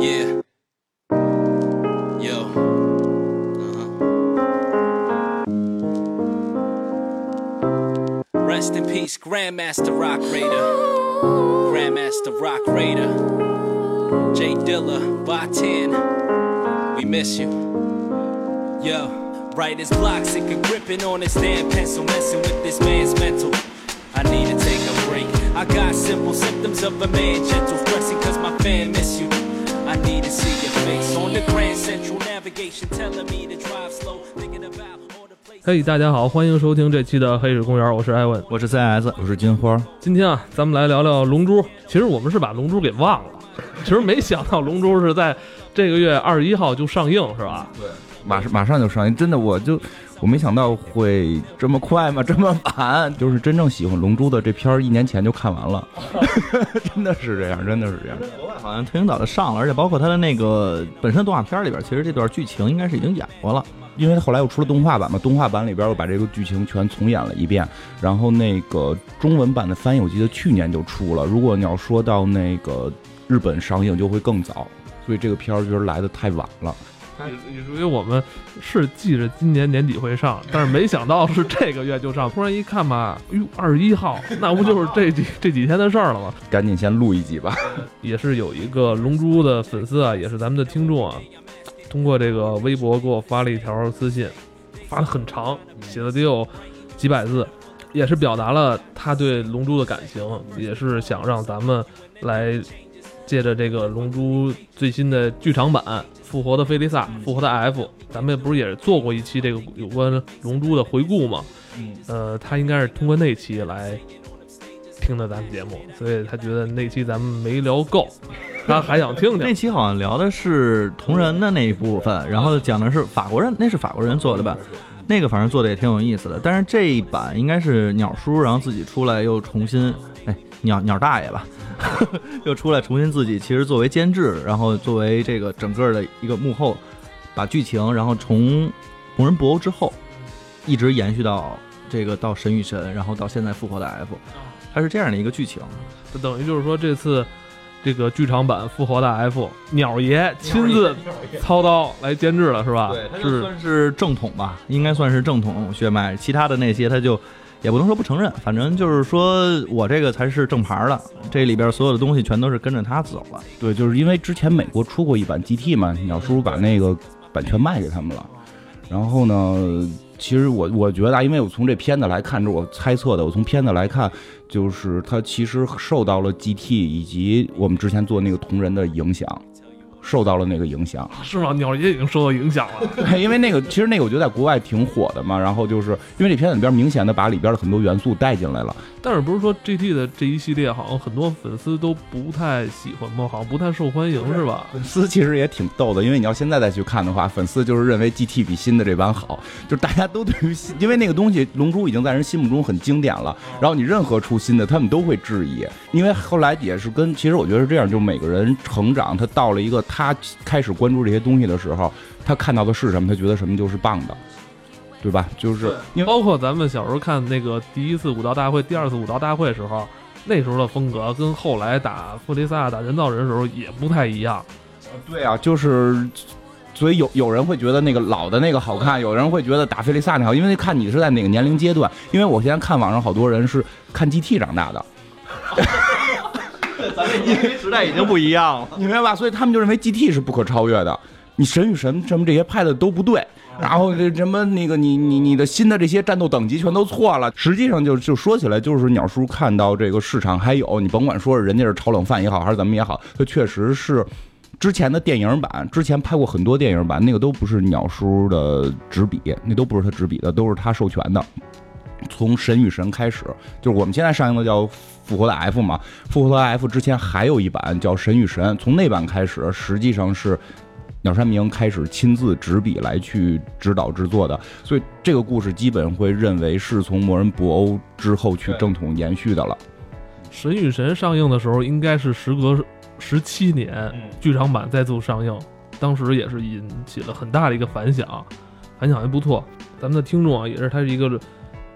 [0.00, 0.40] Yeah.
[1.10, 2.36] Yo.
[3.60, 3.90] Uh-huh.
[8.32, 10.48] Rest in peace, Grandmaster Rock Raider.
[11.70, 13.12] Grandmaster Rock Raider.
[14.34, 16.96] Jay Dilla, Batan.
[16.96, 17.50] We miss you.
[18.82, 19.52] Yo.
[19.54, 23.52] Writer's block, sick of gripping on his damn pencil, messing with this man's mental.
[24.14, 25.26] I need to take a break.
[25.54, 29.39] I got simple symptoms of a man gentle, stressing cause my fan miss you.
[29.90, 33.90] I need to see your face on the Grand Central Navigation, telling me to drive
[33.90, 35.64] slow, thinking about all the places.
[35.64, 38.40] 嘿、大家好，欢迎收听这期的《黑水公园》，我是艾文。
[38.48, 41.60] 我是 CS，我是金花，今天啊，咱们来聊聊《龙珠》。
[41.88, 43.30] 其实我们是把《龙珠》给忘了，
[43.82, 45.36] 其实没想到《龙珠》是在
[45.74, 47.66] 这个月二十一号就上映，是吧？
[47.76, 47.88] 对
[48.24, 49.76] 马上马上就上映，真的我就
[50.20, 53.14] 我没想到会这么快嘛， 这么晚。
[53.16, 55.86] 就是真正喜欢《龙珠》的这片儿，一年前就看完了，
[56.94, 58.18] 真的是这样，真的是这样。
[58.38, 63.64] 国外好像特映岛的上了，而且包括它的那个本身动画片里边，其实这段剧情应该是已经演过了。
[63.96, 67.68] 因为后来又出了动画版嘛，动画版里边又把这个剧情全重演了一遍，
[68.00, 71.26] 然后那个中文版的翻译我记得去年就出了。
[71.26, 72.90] 如果你要说到那个
[73.26, 74.66] 日本上映，就会更早，
[75.04, 76.74] 所以这个片儿就是来的太晚了。
[77.28, 78.22] 以以至于我们
[78.60, 82.30] 是记着今年年底会上，但是没想到是这个月就上。
[82.30, 86.34] 突然一看吧，哟，二十一号，那不就是这几这几天的事儿了吗？
[86.50, 87.56] 赶紧先录一集吧。
[88.02, 91.16] 也是有一个龙珠的粉丝啊，也是咱们的听众啊，
[91.88, 94.28] 通过这个微博给我发了一条私信，
[94.88, 96.46] 发的很长，写了得有
[96.96, 97.46] 几百字，
[97.92, 100.24] 也是表达了他对龙珠的感情，
[100.56, 101.84] 也是想让咱们
[102.20, 102.60] 来
[103.26, 105.82] 借着这个龙珠最新的剧场版
[106.30, 111.42] 《复活的菲利萨》《复活的 F》，咱们不是也是做过一期这个有关龙珠的回顾吗？
[111.76, 113.98] 嗯，呃，他应该是通过那期来
[115.00, 118.06] 听的咱们节目，所以他觉得那期咱们没聊够，
[118.64, 119.52] 他还想听听那。
[119.52, 124.56] 期好像聊的是同人的那一部分，然后讲的是法国人，那是法国人做的吧？
[125.10, 129.92] 那个反正做的也挺有意思的，但是这一版应该是鸟叔，然后自己出来又重新，
[130.24, 131.44] 哎，鸟鸟大爷吧，
[132.46, 136.76] 又出来重新自己其实作为监制，然后作为这个整个的一个幕后，
[137.34, 138.70] 把剧情，然后从
[139.16, 139.92] 红人布欧之后，
[140.64, 144.16] 一直延续到这个到神与神，然后到现在复活的 F，
[144.72, 145.60] 它是这样的一个剧情。
[146.22, 147.26] 等于就是说这次
[147.82, 150.94] 这个剧场版《复活的 F》，鸟爷亲自
[151.40, 152.92] 操刀来监制了，是吧？
[152.92, 156.14] 对，是算是正统吧，应该算是正统血脉。
[156.16, 157.18] 其他的那些他就
[157.62, 163.40] 也不能说不承认，反正就是说我这个才是正牌的，这里边所有的东西全都是跟着他走了。
[163.58, 166.96] 对，就是因为之前美国出过一版 GT 嘛，鸟叔把那个
[167.32, 168.26] 版权卖给他们了。
[168.88, 173.24] 然后呢，其实我我觉得啊，因为我从这片子来看，这是我猜测的。
[173.24, 174.10] 我从片子来看，
[174.50, 179.26] 就是他其实受到了 GT 以及我们之前做那个同人的影响，
[180.10, 181.08] 受到了那个影响。
[181.22, 181.52] 是吗？
[181.52, 182.90] 鸟爷已经受到影响了。
[183.16, 185.38] 因为那个其实那个我觉得在国外挺火的嘛。
[185.38, 188.74] 然后就是因为这片子里边明显的把里边的很多元素带进来了。
[189.02, 193.28] 但是不是说 GT 的这一系列好像很多粉丝都不太喜欢吗？
[193.30, 194.66] 好像不太受欢迎，是吧？
[194.72, 199.38] 粉丝其实也挺逗的，因为你要现在再去看的话，粉丝就是认为 GT 比新的这版好，
[199.68, 209.99] 就是大家都对于新，因为那个东西《龙珠》已经在人心目中很经典了，然后你任何出新的，他们都会质疑，因为后来也是跟，其实我觉得是这样，就每个人成长，他到了一个他
[210.44, 211.92] 开始关注这些东西的时候，
[212.24, 214.16] 他看到的是什么，他觉得什么就是棒的。
[215.02, 215.26] 对吧？
[215.38, 219.88] 就是因为包括咱们小时候看那个第一次武道大会、第二次武道大会的时候，
[220.26, 224.44] 那时候的风格跟后来打弗利萨、打人造人的时候也不太一样。
[225.08, 226.06] 对啊，就是，
[226.74, 231.90] 所以有有人会觉得那个老的那个好看，有人会觉得打菲利萨那好，因为看你是在哪个年龄阶段。
[232.10, 234.84] 因为我现在看网上好多人是看 GT 长大的，
[236.96, 238.68] 咱们因为时代已经不一样了。
[238.76, 239.14] 你明白吧？
[239.14, 240.98] 所以他们就认为 GT 是不可超越的。
[241.36, 243.26] 你神与神什么这些拍的都不对，
[243.58, 247.32] 然后这什么那个你你你的新的这些战斗等级全都错了。
[247.34, 254.04] 实际上就就说起来，就是鸟叔看到这个市场还有，你甭管说是人家是炒冷饭也好，还是怎么也好，它确实是
[254.58, 261.24] 之前的电影版，之前拍过很多电影版，那个都不是鸟叔的执笔，那都不是他执笔的，都是他授权的。
[262.08, 263.24] 从神与神开始，
[263.60, 264.62] 就是我们现在上映的叫
[265.04, 265.78] 《复活的 F》嘛，
[266.10, 270.38] 《复活的 F》之前还有一版叫《神与神》，从那版开始，实际上是
[271.02, 279.56] 鸟山明开始亲自执笔来去指导制作的，所以这个故事基本会认为是从魔人布欧之后去正统延续的了。
[280.30, 282.62] 神与神上映的时候，应该是时隔
[282.98, 285.36] 十七年，剧场版再度上映，
[285.80, 288.24] 当时也是引起了很大的一个反响，
[288.78, 289.42] 反响还不错。
[289.80, 291.18] 咱们的听众啊，也是他是一个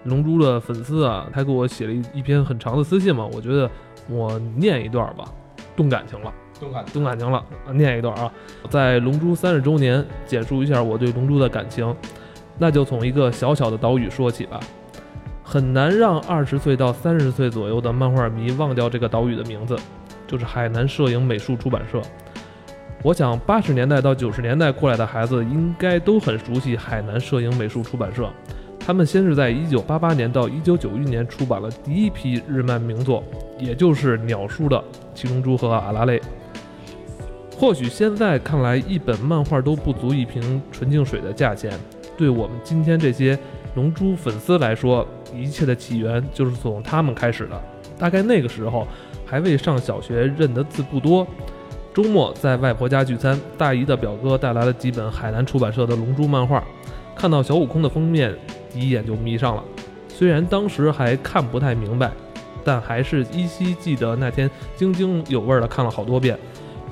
[0.05, 3.71] 龙珠的粉丝啊，他给我写了一一篇很长的私信嘛，我觉得
[4.09, 5.25] 我念一段吧，
[5.77, 6.33] 动感情了。
[6.61, 7.45] 动感动感情了。
[7.73, 8.33] 念一段啊，
[8.71, 11.95] 在《龙珠》三十周年，简述一下我对《龙珠》的感情，
[12.59, 14.61] 那就从一个小小的岛屿说起吧。
[15.43, 19.77] 很难让二十岁到三十岁左右的漫画迷忘掉这个岛屿的名字，
[20.27, 22.01] 就是海南摄影美术出版社。
[23.03, 28.31] 我想八十年代到九十年代过来的孩子应该都很熟悉海南摄影美术出版社。
[28.87, 33.25] 他们先是在一九八八年到一九九一年出版了第一批日漫名作，
[33.59, 34.77] 也就是鸟叔的
[35.15, 36.19] 《七龙珠》和《阿拉蕾》。
[37.57, 41.73] 或许现在看来，一本漫画都不足一瓶纯净水的价钱。
[42.15, 43.39] 对我们今天这些
[43.75, 47.59] 龙珠粉丝来说，一切的起源就是从他们开始的。
[47.99, 48.87] 大概那个时候，
[49.25, 51.27] 还未上小学，认得字不多。
[51.95, 56.63] 周末在外婆家聚餐，大姨的表哥带来了几本海南出版社的龙珠漫画，
[57.17, 58.35] 看到小悟空的封面，
[58.75, 59.65] 第一眼就迷上了。
[60.09, 62.11] 虽然当时还看不太明白，
[62.65, 66.37] 但还是依稀记得那天津津有味的看了好多遍。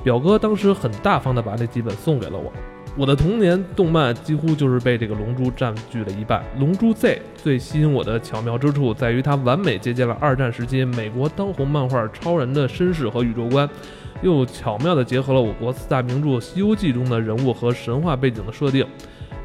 [0.03, 2.51] 表哥当时很大方的把那几本送给了我。
[2.95, 6.43] 我的童年动漫几乎就是被这个《龙珠》占据了一半。
[6.59, 13.67] 《龙珠 Z》最吸引我的巧妙之处在于它完美借鉴了二战时期美国当红漫画超人的身世和宇宙观，
[14.21, 18.85] 又巧妙地结合了我国四大名著《西游记》中的人物和神话背景的设定，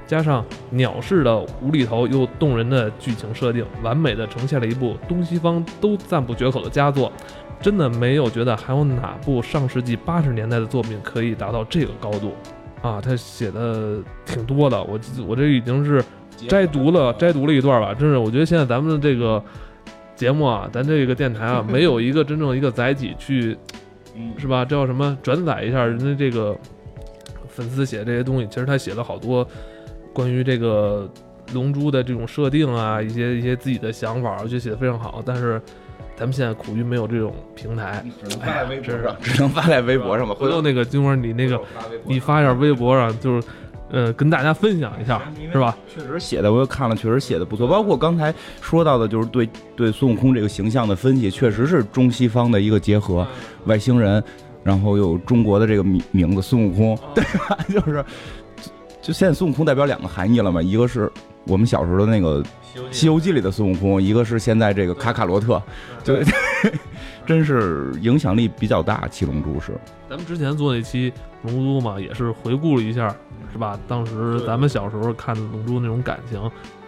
[0.09, 7.13] 加上鸟式的无厘头又动人的剧情设定，完美的呈现了一部东西方都赞不绝口的佳作。
[7.61, 12.33] 真的没有觉得还有哪部上世纪八十年代的作品可以达到这个高度
[12.81, 13.01] 啊！
[13.01, 16.03] 他写的挺多的，我我这已经是
[16.47, 17.93] 摘读了摘读了一段吧。
[17.93, 19.43] 真是，我觉得现在咱们的这个
[20.15, 23.59] 节目啊，咱这个电台啊， 没有一个真正一个载体去，
[24.39, 24.65] 是吧？
[24.65, 25.19] 这叫什么？
[25.21, 26.57] 转载一下人家这个
[27.49, 28.47] 粉丝写这些东西。
[28.47, 29.45] 其实他写了好多
[30.13, 31.11] 关于这个
[31.53, 35.23] 龙珠的这种设定啊，一些一些自己的想法，我觉得写的非常好。
[35.25, 35.61] 但是。
[36.17, 40.35] 咱们现在苦于没有这种平台，只能发在微博上，只能发在微博上吧。
[40.37, 41.61] 回头那个金花，你那个
[42.05, 43.49] 你发一下微博上，就是
[43.93, 45.23] 呃跟大家分享一下，
[45.53, 45.79] 是吧？
[45.87, 47.69] 确实写的我又看了，确实写的不错。
[47.69, 53.25] 包括刚才说到的，就是对对孙悟空这个形象的分析，确实是中西方的一个结合，
[53.67, 54.21] 外星人，
[54.65, 57.57] 然后有中国的这个名名字孙悟空，对吧？
[57.73, 58.05] 就是
[59.09, 61.11] 就现在孙悟空代表两个含义了嘛，一个是
[61.47, 62.43] 我们小时候的那个。
[62.91, 65.61] 《西游记》里的孙悟空，一个是现在这个卡卡罗特，
[66.05, 66.23] 对，
[67.27, 69.09] 真是影响力比较大。
[69.09, 69.73] 七龙珠是，
[70.11, 71.11] 咱们之前做那期
[71.43, 73.09] 龙珠嘛，也是回顾了一下，
[73.51, 73.81] 是吧？
[73.89, 76.39] 当时咱们小时候看龙珠那种感情，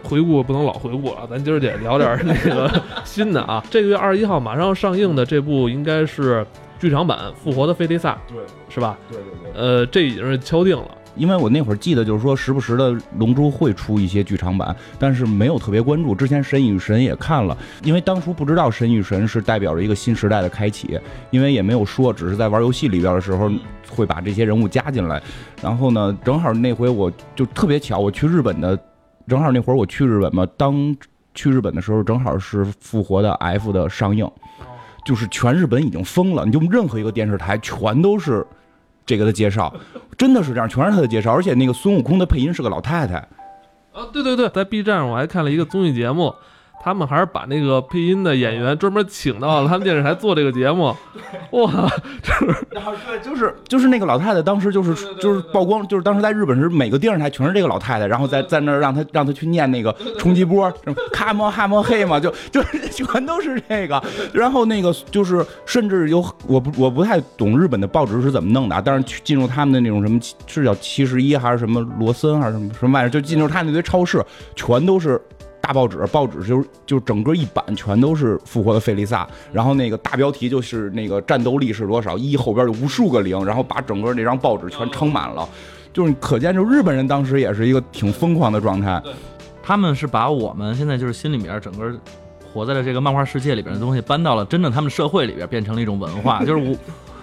[0.03, 2.71] 回顾不能老回顾了，咱今儿得聊点那个
[3.03, 3.61] 新的啊。
[3.71, 6.45] 这个月二十一号马上上映的这部应该是
[6.79, 8.37] 剧场版《复活的费利萨》，对，
[8.69, 8.97] 是吧？
[9.09, 9.59] 对对对。
[9.59, 10.87] 呃，这已经是敲定了。
[11.15, 16.15] 因为我那会儿记得，就是说时不时的《龙珠》会出一些剧场版，但是没有特别关注。
[16.15, 20.99] 之前《神与神》也看了，因为当初不知道《神与神》是代表着一个新时代的开启，
[21.29, 23.51] 因为也没有说，只是在玩游戏里边的时候
[23.89, 25.21] 会把这些人物加进来。
[25.61, 28.79] 然后呢，正好那回我就特别巧，我去日本的，
[29.27, 30.95] 正好那会儿我去日本嘛，当
[31.35, 34.29] 去日本的时候，正好是《复活的 F》的上映，
[35.05, 38.45] 就是全日本已经疯了，你就任何一个电视台全都是。
[39.05, 39.73] 这个的介绍，
[40.17, 43.15] 真的是这样，全是他的介绍，而且那个孙悟空的配音是个老太太。
[43.93, 46.33] 啊，对对对，在 B 站上我还看了一个综艺节目。
[46.83, 50.95] 他们还是把那个配音的演员专门请到了他们电视台做这个节目，
[51.51, 51.69] 哇，
[52.23, 60.73] 就是对，就是就是那个老太太，当时就是就是曝光，就是当时在日本是每个电视台全是这个老太太，然后在在那儿让她让她去念那个冲击波，
[61.13, 64.01] 卡莫哈莫黑嘛，就就 全都是这个，
[64.33, 74.23] 然后那个就是甚至有我不我不太懂日本的报纸是怎么弄的，但是去进入他们的那种什么是叫七十一还是什么罗森还是什么什么玩意儿，就进入他那堆超市，
[74.55, 75.21] 全都是。
[75.61, 85.47] 大报纸，报纸就是就整个一版全都是复活的费利萨，然后那个大标题就是那个战斗力是多少一，后边有无数个零，然后把整个那张报纸全撑满了，
[85.93, 89.01] 就是可见就日本人当时也是一个挺疯狂的状态，
[89.61, 91.93] 他们是把我们现在就是心里面整个
[92.51, 96.75] 活在了这个漫画世界里边的东西搬到了真正他们社会里边，变成了一种文化，就是我。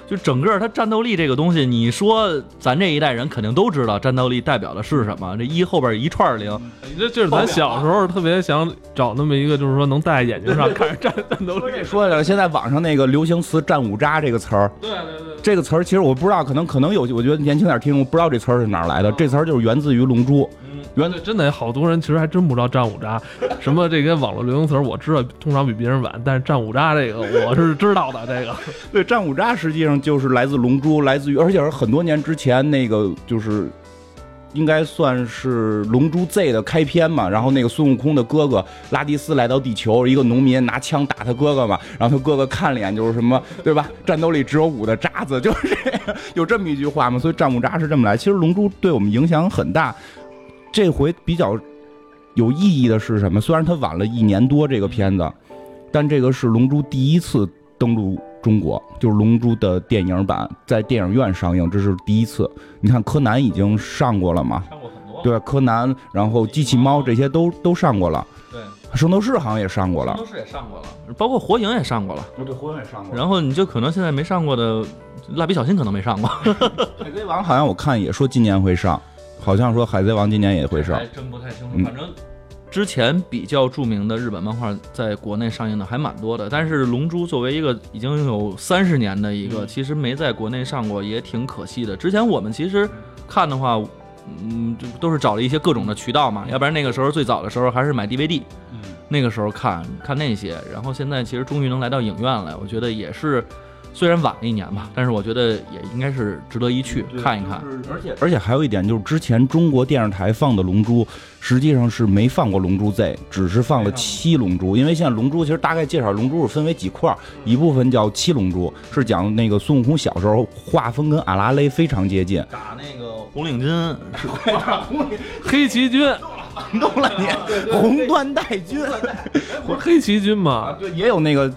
[0.09, 5.37] 就整个它战斗力这个东西，你说咱这一代人肯定都知道战斗力代表的是什么？
[5.37, 6.51] 这一后边一串零，
[6.83, 11.85] 你这就是咱小时候特别想找那么一个，就是说能戴在眼睛上 看着战战斗力。
[11.85, 19.13] 说了，现在网上那个流行词“战五渣”这个词儿，对对对，这个词儿其实我不知道，可能可能有，我觉得年轻点听众不知道这词儿是哪来的。
[19.13, 20.43] 这词儿就是源自于《龙珠》。
[20.95, 23.21] 原来真的好多人其实还真不知道战五渣，
[23.61, 28.27] 什么这些网络流行词我知道，通常比别人晚，但是战五渣这个我是知道的。
[28.27, 28.55] 这个
[28.93, 33.69] 对战五渣实际上就是来自龙珠，来自于而且是很多年之前那个就是
[34.55, 37.29] 应该算是《龙珠 Z》的开篇嘛。
[37.29, 43.89] 然后那个孙悟空的哥哥拉迪斯来到地球，一个农民拿枪打他哥哥嘛，然后他哥哥看脸就是什么，对吧？
[44.07, 46.01] 战斗力只有五的渣子，就是这样，
[46.35, 47.19] 有这么一句话嘛。
[47.19, 48.17] 所以战五渣是这么来。
[48.17, 49.95] 其实《龙珠》对我们影响很大。
[50.73, 51.59] 这回比较
[52.35, 53.41] 有意义的是什么？
[53.41, 55.31] 虽然它晚了一年多这个片子，
[55.91, 62.49] 但这个是《龙珠》第一次登陆中国，就是《龙珠》的电影版在电影院上映，这是第一次。
[62.81, 64.63] 你看，柯南已经上过了嘛？
[64.69, 68.25] 上过很多，对，柯南，然后机器猫这些都都上过了。
[68.53, 68.61] 对，
[68.95, 70.17] 圣斗士好像也上过了。
[70.17, 72.25] 圣斗士也上过了，包括火影也上过了。
[72.45, 73.17] 对，火影也上过。
[73.17, 74.85] 然后你就可能现在没上过的，
[75.35, 76.29] 蜡笔小新可能没上过。
[77.03, 79.01] 海贼王好像我看也说今年会上，
[79.41, 81.07] 好像说海贼王今年也会上还。
[81.07, 82.09] 真不太清嗯楚，反正。
[82.71, 91.97] 之前比较著名的日本漫画在国内上映的还蛮多的，但是《龙珠》作为一个已经有三十年的一个，其实没在国内上过，也挺可惜的。
[91.97, 92.87] 之前我们其实
[93.27, 93.83] 看的话，
[94.43, 98.43] 嗯，就都是找了一些各种的渠道嘛，要不然那个时候最早的时候还是买 DVD，
[99.09, 103.43] 那个时候看看那些，然后现在其实终于能来到影院了，我觉得也是，
[103.93, 107.63] 虽然晚了一年吧，但是我觉得也应该是值得一去看一看。
[107.91, 111.05] 而且而且还有一点就是，之前中国电视台放的《龙珠》，
[111.41, 114.77] 实际上是没放过《龙珠 Z》，只是放了七龙珠。
[114.77, 122.41] 因为现在《龙珠》其实大概介绍，《龙珠》是分为几块儿，一部分叫七龙珠，是讲那个孙悟空小时候画风跟阿拉蕾非常接近。
[122.51, 123.97] 打那个红领巾，
[124.89, 125.07] 红
[125.43, 126.01] 黑旗军，
[126.73, 128.81] 弄了你红缎带军
[129.67, 130.77] 不是黑旗军啊，吗？
[130.79, 131.53] 对，也有那个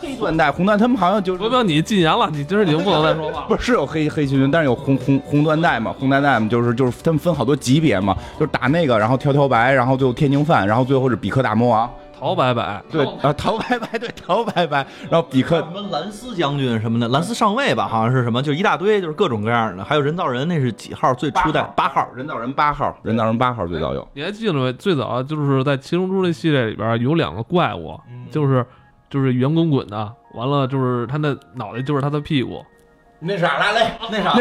[0.00, 3.46] 黑缎带、红缎，他们好像就是国标，你禁言了，你今儿已经不能再说话了。
[3.48, 19.84] 不是是有黑黑旗军，但是有红红红缎带嘛，红缎带嘛，就是就是他们分好多级别嘛，就是打那个，然后跳跳白，然后最后天津饭，然后最后是比克大魔王，陶白白，对啊，陶白白对陶白白，然后比克什么蓝斯将军什么的，蓝斯上尉吧，好像是什么，就一大堆，就是各种各样的。
[19.84, 21.12] 还有人造人，那是几号？
[21.14, 22.08] 最初代八号。
[22.14, 24.72] 人造人八号，人造人八号最早有，你还记得没？
[24.72, 27.98] 最早就是在《七龙珠》那系列里边有两个怪物，
[28.30, 28.64] 就是
[29.10, 32.64] 就是圆滚滚的，完了就是他那脑袋就是他的屁股，
[33.20, 34.38] 那啥阿拉蕾，那啥，阿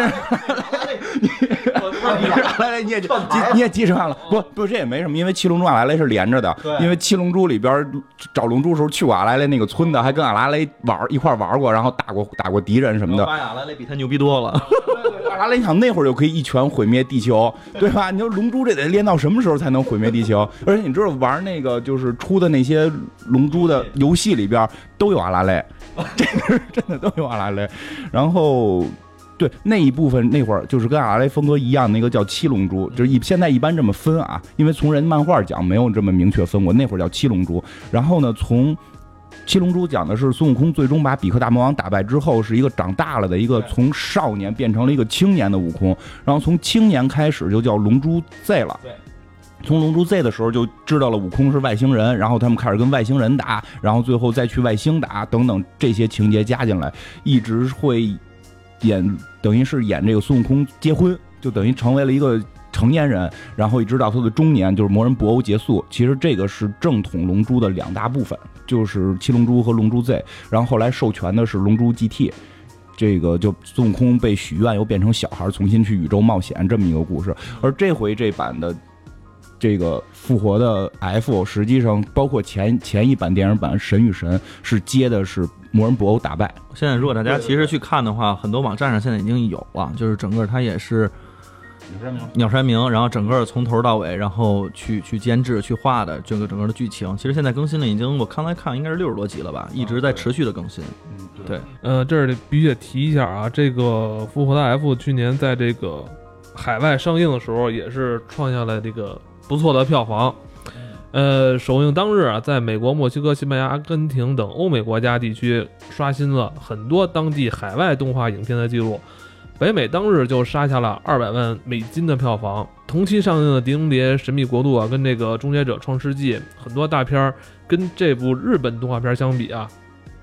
[2.58, 3.08] 拉蕾你也记
[3.54, 7.90] 你也记上了，不不这也没什么，因为七龙珠阿拉蕾是连着的，因为七龙珠里边
[8.34, 14.62] 找龙珠的时候去过阿拉蕾那个村的，还跟阿拉蕾玩一块玩过，然后打过打过敌人什么的，发现阿拉蕾比他牛逼多了。
[15.38, 18.10] 阿拉蕾想那会儿就可以一拳毁灭地球，对吧？
[18.10, 20.48] 你说龙珠这得练到什么时候才能毁灭地球？
[20.66, 22.92] 而且你知道玩那个就是出的那些
[23.28, 24.68] 龙珠的游戏里边
[24.98, 25.64] 都有阿拉蕾，
[26.18, 27.70] 这个是真的都有阿拉蕾。
[28.12, 28.84] 然后
[29.38, 37.64] 对那一部分那会儿就是跟阿拉蕾风格一样，那个叫七龙珠，就是一现在一般这么分啊，因为从人漫画讲没有这么明确分过，那会儿叫七龙珠。
[37.92, 38.76] 然后呢，从
[39.48, 48.80] 七龙珠讲的是孙悟空最终把比克大魔王打败之后，是一个长大了的一个从少年变成了一个青年的悟空，然后从青年开始就叫龙珠 Z 了。
[48.84, 48.92] 对。
[49.64, 58.16] 从龙珠 Z 的时候就知道了悟空是外星人，然后他们开始跟外星人打，然后最后再去外星打，等等这些情节加进来，一直会
[58.82, 62.40] 演，等于是演这个孙悟空结婚，就等于成为了一个
[62.72, 65.84] 成年人，然后一直到他的中年，就是魔人布欧结束。
[65.90, 72.32] 其实这个是正统龙珠的两大部分，就是七龙珠和龙珠 Z，然后后来授权的是龙珠 GT。
[72.96, 77.36] 这个就孙悟空被许愿，又变成小孩，重新去宇宙冒险这么一个故事。
[77.62, 78.76] 而这回这版的
[79.60, 91.08] 这个复活的 F，实际上包括前前一版电影版《神与神》是接的是魔人布欧打败，现在如果大家其实去看的话，很多网站上现在已经有了，就是整个它也是
[92.34, 100.84] 鸟山明，然后整个从头到尾，然后去去监制、去画的这个整个的剧情，其实现在更新了已经，我刚才看应该是六十多集了吧，一直在持续的更新。
[101.46, 103.82] 对，呃，这儿必须得提一下啊，这个
[104.28, 106.04] 《复活的 F》去年在这个
[106.54, 110.34] 海外上映的时候，也是创下了这个不错的票房。
[111.12, 119.00] 呃，首映当日啊，在美国、墨西哥、西班牙、阿根廷等欧美国家地区刷新了很多当地海外动画影片的记录。
[119.60, 122.68] 北美当日就杀下了二百万美金的票房。
[122.86, 127.34] 同期上映的《碟中谍：神秘国度》啊，跟这个《终结者：创世纪》很多大片儿，
[127.68, 129.68] 跟这部日本动画片相比啊，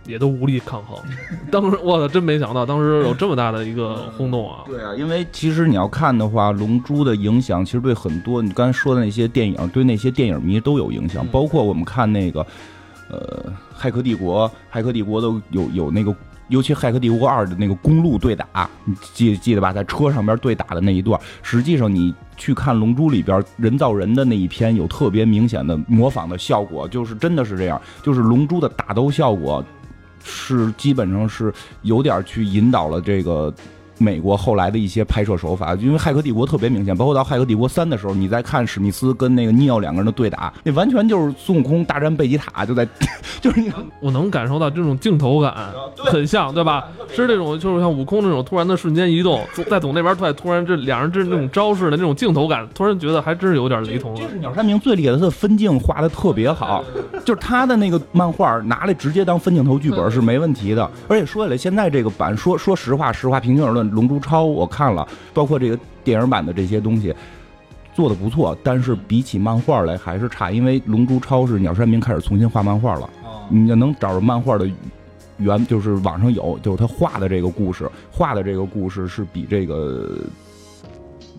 [0.07, 0.97] 也都无力抗衡。
[1.51, 4.63] 当时我操，真没想到当时有这么大的一个轰动啊！
[4.67, 12.47] 对啊，因为其实你要看的话，《龙珠》的影响其实对很多你刚才说的那些电影，对那些电影迷都有影响，嗯包括我们看那个，
[13.11, 13.45] 呃，
[13.79, 16.15] 《骇客帝国》，《骇客帝国》都有有那个。
[16.49, 19.73] 尤其《骇客帝国二》的那个公路对打，你记记得吧？
[19.73, 29.65] 在车上边对打的那一段，实际上你去看《龙珠》里边人造人的那一篇，有特别明显的模仿的效果，就是真的是这样，就是《龙珠》的打斗效果
[30.23, 33.53] 是基本上是有点去引导了这个
[34.05, 42.87] 美国后来的一些拍摄手法，因为《骇客帝国》特别明显，包括到《骇客帝国三》的时候，你在看史密斯跟那个尼奥两个人的对打，那完全就是孙悟空大战贝吉塔，就在
[43.41, 45.55] 就是你我能感受到这种镜头感，
[45.97, 46.85] 很像，对吧？
[47.09, 54.29] 是这种，就是像悟空那种突然的瞬间移动，再从那边突然突然这两人这那种招式的那种镜头感，突然觉得还真是有点雷同了这。
[54.29, 56.85] 是鸟山明最厉害的，他的分镜画的特别好，
[57.25, 60.91] 就是他的那个漫画拿来直接当分镜头剧本是没问题的。
[61.09, 67.15] 而且说起来，现在这个版说说实话，实话平心而论，《龙珠超》我看了，包括这个电影版的这些东西。
[67.95, 73.09] 做的不错，但是比起漫画来还是差，因为《龙珠超》是鸟山明开始重新画漫画了。
[73.49, 74.69] 你要能找着漫画的
[75.37, 80.19] 原，就是网上有，就是他画的这个故事，画的这个故事是比这个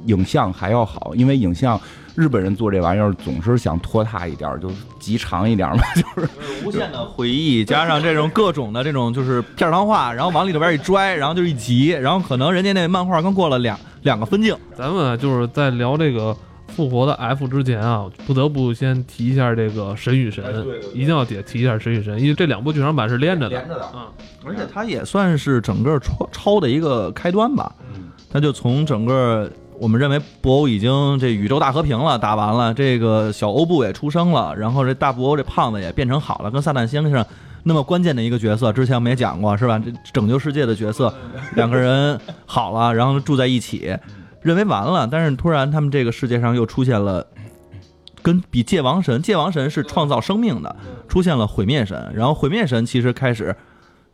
[0.06, 1.80] 影像还要好，因为影像
[2.16, 4.70] 日本人做这玩意儿总是想拖沓一点儿，就
[5.00, 6.30] 集长一点儿嘛， 就是
[6.66, 16.36] 无限的回忆，加上这种各种的这种就是片儿汤话，然后往里头边一拽，然后就一集，然后可能人家那漫画刚过了两两个分镜，咱们啊，就是在聊这个
[16.68, 20.44] 复活的 F 之前啊，不得不先提一下这个神与神，
[20.94, 23.58] 一定要得提一下神与神，因为这两部剧场版是连着的。
[23.58, 23.92] 连着的。
[23.94, 24.08] 嗯，
[24.46, 27.74] 而且它也算是整个超超的一个开端吧。
[28.32, 37.26] 它就从整个我们认为布欧已经这宇宙大和平了，打完了，这个小欧布也出生了，然后这大布欧这胖子也变成好了，跟撒旦先生
[37.64, 39.78] 那么关键的一个角色，之前我们也讲过是吧？
[39.80, 41.14] 这拯救世界的角色，
[41.56, 43.98] 两个人好了，然后住在一起，
[44.42, 47.26] 认为完了，但是突然他们这个世界上又出现了。
[48.22, 50.76] 跟比界王神，界王神是创造生命的，
[51.08, 53.56] 出现了毁灭神，然后毁灭神其实开始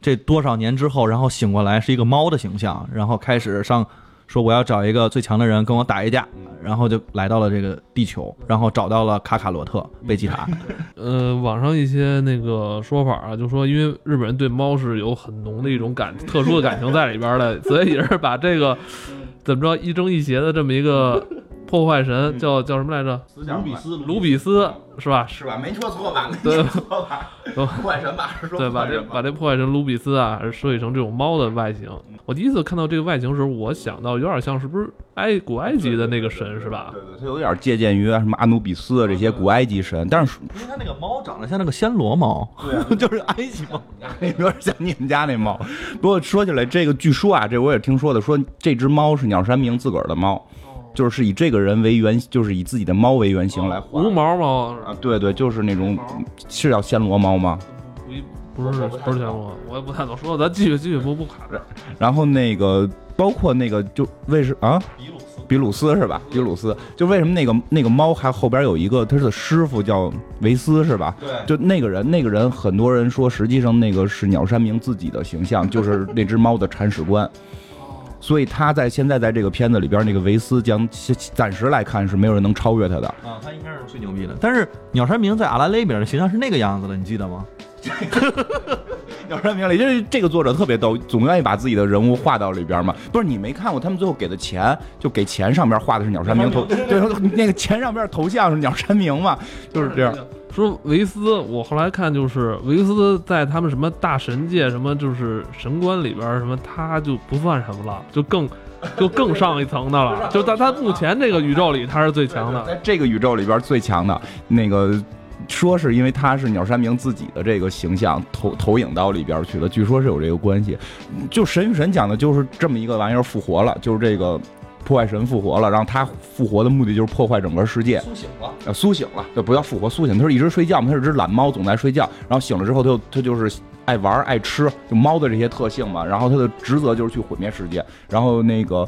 [0.02, 3.88] 这多少年之后，然后醒过来是一个猫的形象，然后开始上
[4.32, 6.26] 说我要找一个最强的人跟我打一架，
[6.64, 10.48] 然后就来到了这个地球，然后找到了卡卡罗特贝吉塔，
[10.96, 18.78] 呃，网上一些那个说法啊，就说因为日本人对猫是有很浓的一种感特殊的感情在里边的，所以也是把这个
[19.44, 21.22] 怎么着一正一邪的这么一个
[21.68, 23.22] 破坏神叫叫什么来着？
[23.36, 25.26] 卢比斯卢比斯是吧？
[25.28, 25.58] 是吧？
[25.58, 26.30] 没说错吧？
[26.44, 27.32] 对没说错吧？
[27.56, 28.32] 破坏神吧？
[28.42, 31.90] 是说对，把这把这破坏神卢比斯啊，还是设计成这种猫的外形。
[32.26, 36.90] 我第一次看到这个外形的时候，我想到有点像是不是埃古埃及的那个神是吧？
[36.92, 43.82] 对对，它有点借鉴于什么阿努比斯啊这些古埃及神，但是因为它那个猫长得像那个暹罗猫，对、就是埃及猫。
[44.20, 45.60] 有点像你们家那猫。
[46.02, 50.46] 不过说起来，这个据说啊，这我也听说的，说这只猫是鸟山明自个儿的猫，
[50.94, 54.96] 就是是以这个人为原，就是以自己的猫为原型来画无毛猫啊。
[55.00, 55.98] 对对，就是那种
[56.50, 57.58] 是叫暹罗猫吗？
[58.54, 61.62] 不不是不是暹罗，我也不太懂说，咱继续继续不不卡着。
[61.98, 64.82] 然后那个包括那个就为什啊？
[64.98, 66.22] 比鲁斯，比鲁斯是吧？
[66.30, 71.16] 比鲁斯就为什么那个那个猫还后边有一个他的师傅叫维斯是吧？
[71.22, 77.30] 对就那个人，那个人很多人说，实际上那个是鸟山明自己的形象，就是那只猫的铲屎官。
[78.22, 80.88] 所以他在现在在这个片子里边，那个维斯将
[81.34, 83.08] 暂时来看是没有人能超越他的。
[83.08, 84.34] 啊，他应该是最牛逼的。
[84.40, 87.44] 但是鸟山明在阿拉蕾里边的形象是那个样子的，你记得吗？
[89.28, 92.96] 鸟山明里，就是这个作者特别逗，总愿意把自己的人物画到里边嘛。
[93.12, 97.00] 不是你没看过，他们最后给的钱就给钱上边画的是鸟山明头， 对，
[97.36, 99.40] 那个钱上边头像是鸟山明嘛，
[99.74, 100.14] 就是这样。
[100.54, 108.48] 说维斯，我后来看就是维斯在他们什么大神界什么就是神官里边儿什么，他就不算什么了，就更
[108.98, 110.28] 就更上一层的了。
[110.34, 112.64] 就在他目前这个宇宙里，他是最强的。
[112.66, 114.94] 在这个宇宙里边最强的那个，
[115.48, 120.78] 说是因为他是鸟山明自己的这个形象投投影到里边去了，据说是有这个关系。
[121.30, 124.40] 就神与神讲的就是这么一个玩意儿复活了，就是这个
[124.84, 128.00] 破坏神复活了，然后他复活的目的就是破坏整个世界。
[128.02, 130.18] 苏醒了，呃，苏醒了，就不要复活，苏醒。
[130.18, 132.04] 他是一直睡觉嘛，他是只懒猫，总在睡觉。
[132.28, 136.06] 然后醒了之后，他就他就是爱玩爱吃，就猫的这些特性嘛。
[136.06, 137.84] 然后他的职责就是去毁灭世界。
[138.10, 138.88] 然后那个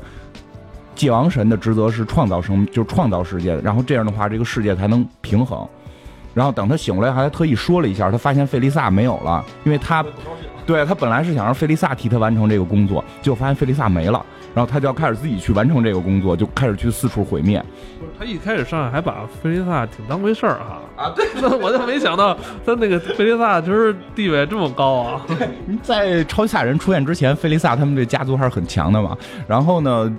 [0.96, 3.56] 界王神的职责是创造生，就是创造世界。
[3.62, 5.68] 然后这样的话，这个世界才能平衡。
[6.34, 10.04] 然后等他醒过来，还特意说了一下，他发现费利萨没有了，因为他
[10.66, 17.64] 对他本来是想让费利萨替他完成这个工作，结果发现费利萨没了，然后他就要开始自己去完成这个工作，就开始去四处毁灭。
[18.00, 25.26] 不是他一开始上来还把菲利萨挺当回事儿哈啊，对，那 我就没想到他那个菲利萨就是地位这么高啊。
[25.82, 29.18] 在超级赛亚人出现之前，菲利萨他们这家族还是很强的嘛。
[29.48, 30.12] 然后呢，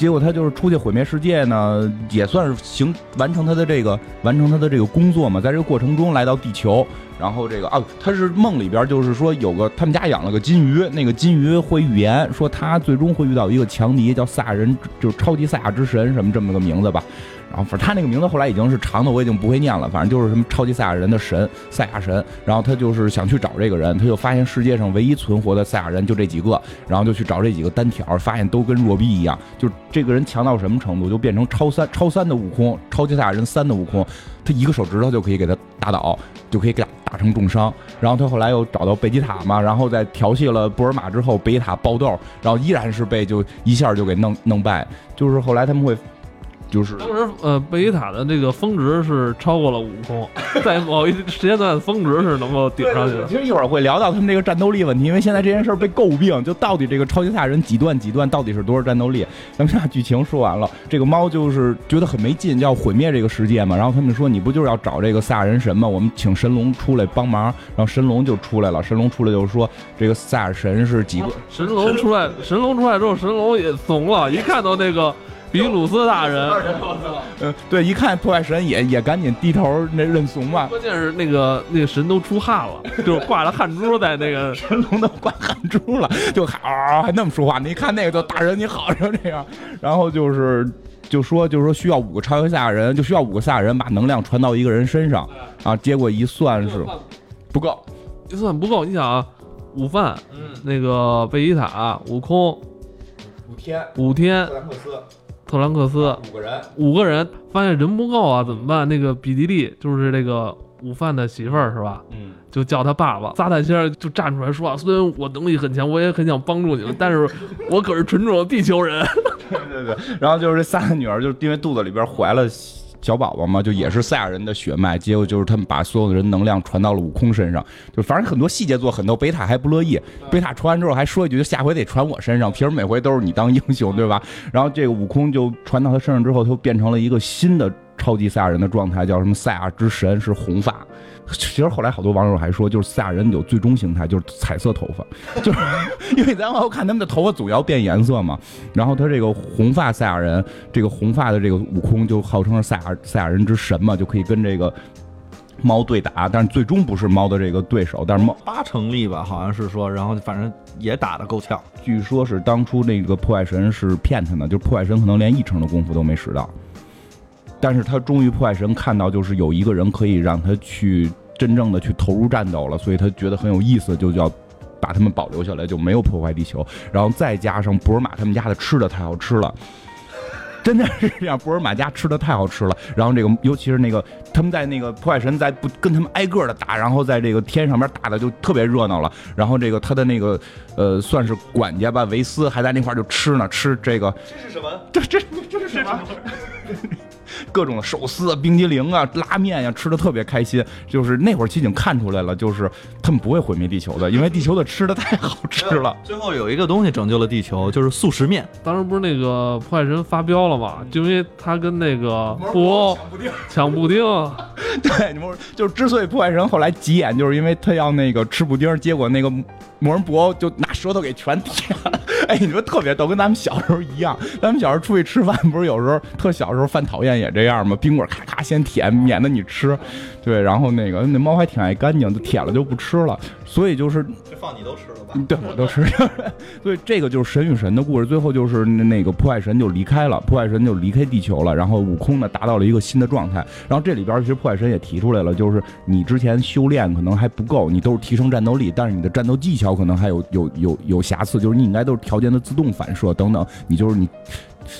[0.00, 5.38] 结果他就是出去毁灭世界呢，也算是行完成他的这个完成他的这个工作嘛。
[5.42, 6.86] 在这个过程中来到地球，
[7.18, 17.04] 然后这个啊，他是梦里边就是说有个他们家养了个金鱼，那个金鱼会预言说他最终会遇到一个强敌，叫萨人，就是超级赛亚之神什么这么个名字吧。
[17.50, 22.24] 然后反正他那个名字后来已经是长的，我已经不会念了，反正就是什么超级赛亚人的神赛亚神。
[22.44, 34.06] 然后他就是想去找这个人，他就发现世界上唯一存活的赛亚人就这几个，然后就去找这几个单挑，发现都跟弱逼一样，就这个人强到什么程度，就变成超三超三的悟空，超级赛亚人三的悟空，
[34.44, 36.16] 他一个手指头就可以给他打倒，
[36.50, 37.72] 就可以给他打成重伤。
[38.00, 44.86] 然后他后来又找到贝吉塔嘛，然后在调戏了布尔玛之后，贝吉塔爆豆，然后依然是被就一下就给弄弄败。
[45.16, 45.96] 就是后来他们会。
[46.70, 50.28] 就是当时呃，贝吉塔的这个峰值是超过了悟空，
[50.64, 53.26] 在某一时间段峰值是能够顶上去的。
[53.26, 59.26] 其实一会儿会聊到他们这个战斗力问题，因为现在这件事儿被诟病，就到底这个超级赛亚人几段几段到底是多少战斗力？
[59.56, 63.76] 咱们把剧情说完了，这个猫就是觉得很没劲，要毁灭这个世界嘛。
[63.76, 65.88] 然后他们说你不就是要找这个赛亚人神吗？
[65.88, 67.44] 我们请神龙出来帮忙。
[67.76, 71.26] 然后神龙就出来了，神龙出来就是说这个赛亚神是几个？
[71.48, 75.12] 神龙出来，神龙出来之后，神龙也怂了，一看到那个。
[75.52, 76.48] 比鲁斯大人，
[77.40, 80.68] 嗯，对，一看破坏神也也赶紧低头那认怂嘛。
[80.68, 87.58] 关键是那个那个神都出汗了，就是挂了汗珠在那个神龙都挂汗珠了，就还还那么说话。
[87.58, 89.44] 你看那个就大人你好，成这样。
[89.80, 90.64] 然后就是
[91.08, 95.28] 就说就是说需要五个超级赛亚人，就需要五个赛亚人把能量传到一个人身上
[95.64, 95.76] 啊。
[95.76, 96.86] 结果一算是
[97.52, 97.84] 不够，
[98.28, 98.84] 一算不够。
[98.84, 99.26] 你想啊，
[99.74, 102.52] 午饭，嗯那个贝吉塔、悟空、
[103.48, 104.90] 五天、五天、特兰克斯。
[105.50, 108.88] 特兰克斯五个人，五个人发现人不够啊，怎么办？
[108.88, 112.00] 那个比迪利就是这个午饭的媳妇儿是吧？
[112.12, 113.34] 嗯，就叫他爸爸。
[113.34, 117.28] 撒旦先生就站出来说啊，虽然我能力很强，我也很想帮助你们，但是
[117.68, 119.04] 我可是纯种的地球人。
[119.50, 122.46] 对对对，然后就是这三个女儿，就是因为肚子里边怀了。
[123.02, 127.64] 小宝宝嘛，就也是赛亚人的血脉，结果就是他们把所有的人能量传到了悟空身上，
[127.96, 134.22] 就反正很多细节做很多，贝塔还不乐意，贝塔传完之后还说一句，就下回得传我身上，平时每回都是你当英雄，对吧？
[134.52, 140.74] 然后这个悟空就传到他身上之后，他就变成了一个新的超级赛亚人的状态，叫什么赛亚之神，是红发。
[141.38, 145.04] 其实后来好多网友还说，就是赛亚人有最终形态，就是彩色头发，
[145.42, 145.58] 就是
[146.16, 148.38] 因为咱往后看他们的头发总要变颜色嘛。
[148.74, 154.72] 然后他这个红发赛亚人，这个红发的这个悟空就号称是赛亚赛亚人之神嘛，就可以跟这个
[155.62, 158.04] 猫对打，但是最终不是猫的这个对手。
[158.06, 161.60] 但是猫八成力吧，好像是说，然后反正也打得够呛。
[161.82, 166.48] 据说是当初那个破坏神是骗他的，就是破坏神可能连一成的功夫都没使到。
[167.62, 174.30] 但是他终于破坏神看到，就是有一个人可以让他去真正的去投入战斗了，所以他觉得很有意思，就要
[174.78, 176.66] 把他们保留下来，就没有破坏地球。
[176.92, 179.54] 然后再加上博尔玛他们家的吃的太好吃了，
[180.62, 182.76] 真的是这样，博尔玛家吃的太好吃了。
[182.94, 189.10] 然后这个尤其是那个他们在那个破坏神在不跟他们挨个的打，然后在这个天上边打的就特别热闹了。
[189.34, 190.38] 然后这个他的那个
[190.76, 194.68] 呃算是管家吧，维斯还在那块就吃呢，吃这个这是什么？
[194.92, 196.00] 这这这是什么？
[197.52, 200.64] 各种的寿司啊、冰激凌啊、拉面呀，吃的特别开心。
[200.86, 202.70] 就是那会儿其实已经看出来了，就是
[203.02, 205.96] 他们不会毁灭地球的，因为地球的吃的太好吃了。
[206.04, 208.46] 最后有一个东西拯救了地球，就是速食面。
[208.62, 210.78] 当时不是那个破坏神发飙了吗？
[210.90, 212.98] 就因为他跟那个布欧
[213.48, 214.00] 抢布丁。
[214.82, 219.30] 对，你们就是之所以破坏神后来急眼，就是因为他要那个吃布丁，结果那个
[219.78, 222.00] 魔人布欧就拿舌头给全舔了。
[222.28, 224.16] 哎，你说特别逗，跟咱们小时候一样。
[224.40, 227.76] 咱们小时候出去吃饭，不是有时候特小时候犯讨厌也这样嘛？
[227.76, 229.78] 冰棍咔咔先舔，免得你吃。
[230.22, 233.18] 对，然后那个那猫还挺爱干净，就舔了就不吃了。
[233.44, 235.14] 所以就是这放你都吃了吧？
[235.26, 235.84] 对，我都吃。
[236.62, 238.06] 所以这个就是神与神的故事。
[238.06, 241.54] 最后就是那个破坏神就离开了，破坏神就离开地球了。
[241.54, 243.44] 然后悟空呢达到了一个新的状态。
[243.68, 253.44] 然后这里边其实破坏神也提出来了，就是你之前修炼可能还不够，你都是提升战斗力，但是你的战斗技巧可能还有有有有瑕疵，就是你应该都是条件的自动反射等等。
[253.66, 254.08] 你就是你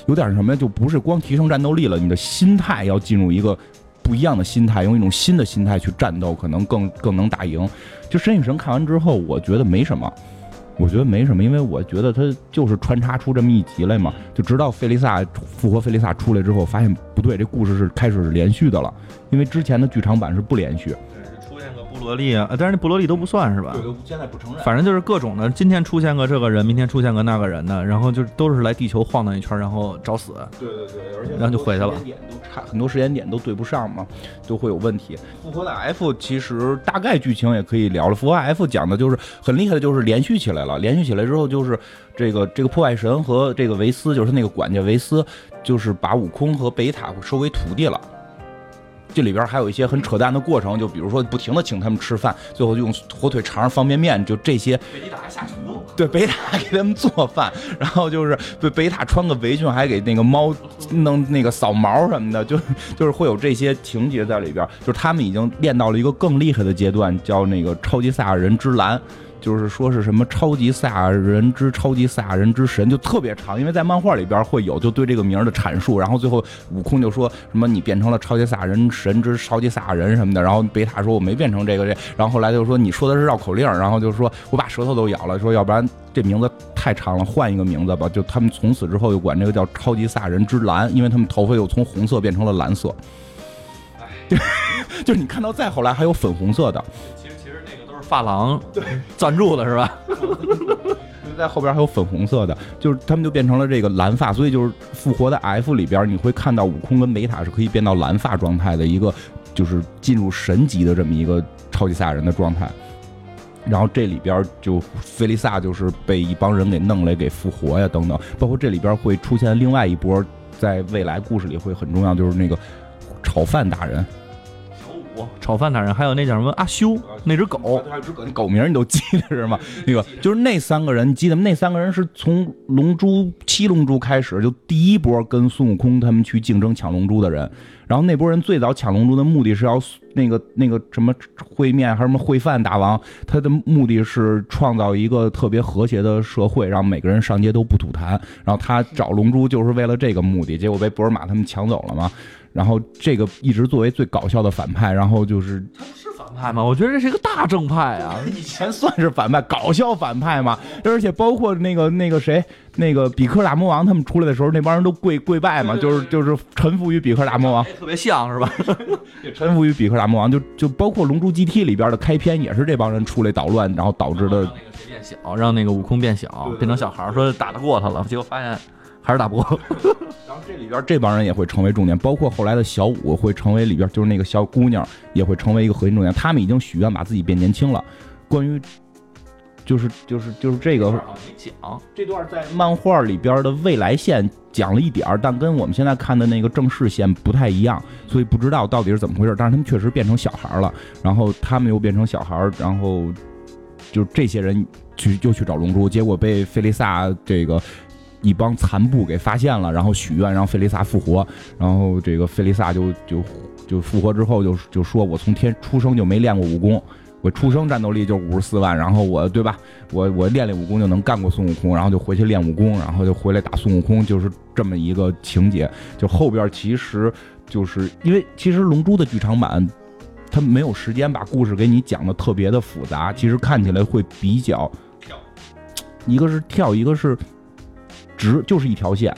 [0.07, 3.57] 有点什么，就不是光提升战斗力了，你的心态要进入一个。
[4.03, 7.69] 不一样的心态，用一种新的心态去战斗，可能更更能打赢。
[8.09, 10.13] 就神与神看完之后，我觉得没什么，
[10.79, 14.13] 我觉得没什么，因为我觉得他就是穿插出这么一集来嘛。
[14.35, 18.93] 就直到费利萨复活，费利萨出来之后，发现不对，这故事是开始是连续的了，
[19.31, 20.93] 因为之前的剧场版是不连续。
[22.01, 23.73] 布罗利啊，但是那布罗利都不算是吧？
[23.75, 24.65] 对，现在不承认。
[24.65, 30.33] 反正就是各种的，今天出现个这个人，明天出现个那个人的，然后就都是来地球晃荡一圈，然后找死。
[30.59, 31.93] 对对对，而且然后就回去了。
[32.03, 34.07] 点都差很多，时间点都对不上嘛，
[34.47, 35.15] 都会有问题。
[35.43, 38.15] 复活的 F 其实大概剧情也可以聊了。
[38.15, 40.79] 复活 F 讲的就是很厉害的，就是连续起来了。
[40.79, 41.79] 连续起来之后，就是
[42.17, 45.25] 这个这个破坏神和这个维斯，就是那个管家维斯，
[45.63, 48.01] 就是把悟空和贝塔收为徒弟了。
[49.15, 54.77] 这里边还有一些很扯淡的过程，就比如说不停的请他们吃饭，最后就用火腿肠、方便面，就这些。
[54.93, 60.55] 贝吉塔还下厨，对，北塔给他们做饭，然后就是对贝塔穿个围裙，还给那个猫
[60.91, 62.59] 弄那个扫毛什么的，就
[62.97, 64.67] 就是会有这些情节在里边。
[64.81, 69.01] 就是他们已经练到了一个更厉害的阶段，叫那个超级赛亚人之蓝。
[69.41, 92.95] 就是说是什么超级赛亚人之超级赛亚人之神，就特别长，因为在漫画里边会有就对这个名儿的阐述，然后最后悟空就说什么你变成了超级赛亚人神之超级赛亚人什么的，然后贝塔说我没变成这个这，然后后来就说你说的是绕口令，然后就说我把舌头都咬了，说要不然这名字太长了，换一个名字吧，就他们从此之后就管这个叫超级赛亚人之蓝，因为他们头发又从红色变成了蓝色，
[95.05, 96.85] 就是你看到再后来还有粉红色的。
[98.11, 98.61] 发廊
[99.17, 99.95] 赞助的是吧？
[100.09, 109.15] 就在后边还有粉红色的，就是他们就变成了这个蓝发，所以就是复活的 F 里边，你会看到悟空跟梅塔是可以变到蓝发状态的一个，
[109.55, 112.69] 就是进入神级的这么一个超级赛亚人的状态。
[113.65, 120.25] 然后这里边就菲利萨就是被一帮人给弄来给复活呀等等，包括这里边会出现另外一波，
[120.59, 122.59] 在未来故事里会很重要，就是那个
[123.23, 124.05] 炒饭大人。
[125.41, 129.59] 炒饭大人，还有那叫什么阿修那只狗，还有只狗，那狗名你都记得是吗？
[129.87, 131.43] 那个就是那三个人，你记得吗？
[131.43, 137.51] 那三个人是从龙珠七龙珠开始，就第一波跟孙悟空他们去竞争抢龙珠的人。
[137.87, 139.77] 然后那波人最早抢龙珠的目的是要
[140.15, 141.13] 那个那个什么
[141.57, 148.11] 烩面还是什么烩饭大王，他的目的是创造一个特别和谐的社会，让每个人上街都不吐痰。
[148.45, 152.09] 然后他找龙珠就是为了这个目的，结果被布尔玛他们抢走了嘛。
[152.53, 156.65] 然后这个一直作为最搞笑的反派，然后就是他不是反派吗？
[156.65, 158.17] 我觉得这是一个大正派啊！
[158.37, 160.59] 以前算是反派，搞笑反派嘛。
[160.85, 162.45] 而且包括那个那个谁，
[162.77, 168.53] 那个比克大魔王他们出来的时候，那帮人都跪跪拜嘛，就是就是臣服于比克大魔王，特别像是吧？
[169.35, 170.31] 臣服于比克大魔王。
[170.31, 174.45] 就就包括《龙珠 GT》里边的开篇，也是这帮人出来捣乱，然后导致的。
[174.89, 178.59] 变小，让那个悟空变小，变成小孩儿，说打得过他了，结果发现
[179.03, 179.61] 还是打不过。
[180.27, 186.13] 然后这里边这帮人也会成为重点，包括后来的小五会成为里边就是那个小姑娘也会成为一个核心重点。
[186.15, 187.85] 他们已经许愿把自己变年轻了。
[188.29, 188.61] 关于
[189.65, 190.99] 就是就是就是这个没
[191.37, 199.35] 讲，这段在漫画里边的未来线讲了一点儿，但跟我们现在看的那个正式线不太一样，所以不知道到底是怎么回事。
[199.37, 203.05] 但是他们确实变成小孩了，然后他们又变成小孩，然后
[203.91, 204.65] 就这些人
[204.97, 207.61] 去又去找龙珠，结果被菲利萨这个。
[208.23, 211.27] 一帮残部给发现了，然后许愿让菲利萨复活，
[211.59, 213.23] 然后这个菲利萨就就
[213.67, 216.83] 就复活之后就就说，我从天出生就没练过武功，
[217.23, 219.57] 我出生战斗力就五十四万，然后我对吧，
[219.93, 225.71] 我我练练武功就能干过孙悟空，然后就回去练武功，然后就回来打孙悟空，就是这么一个情节。
[225.97, 227.13] 就后边其实
[227.47, 229.67] 就是因为其实龙珠的剧场版，
[230.31, 235.17] 它没有时间把故事给你讲的特别的复杂，其实看起来会比较跳，
[236.07, 237.17] 一个是跳，一个是。
[238.21, 239.17] 直就是一条线。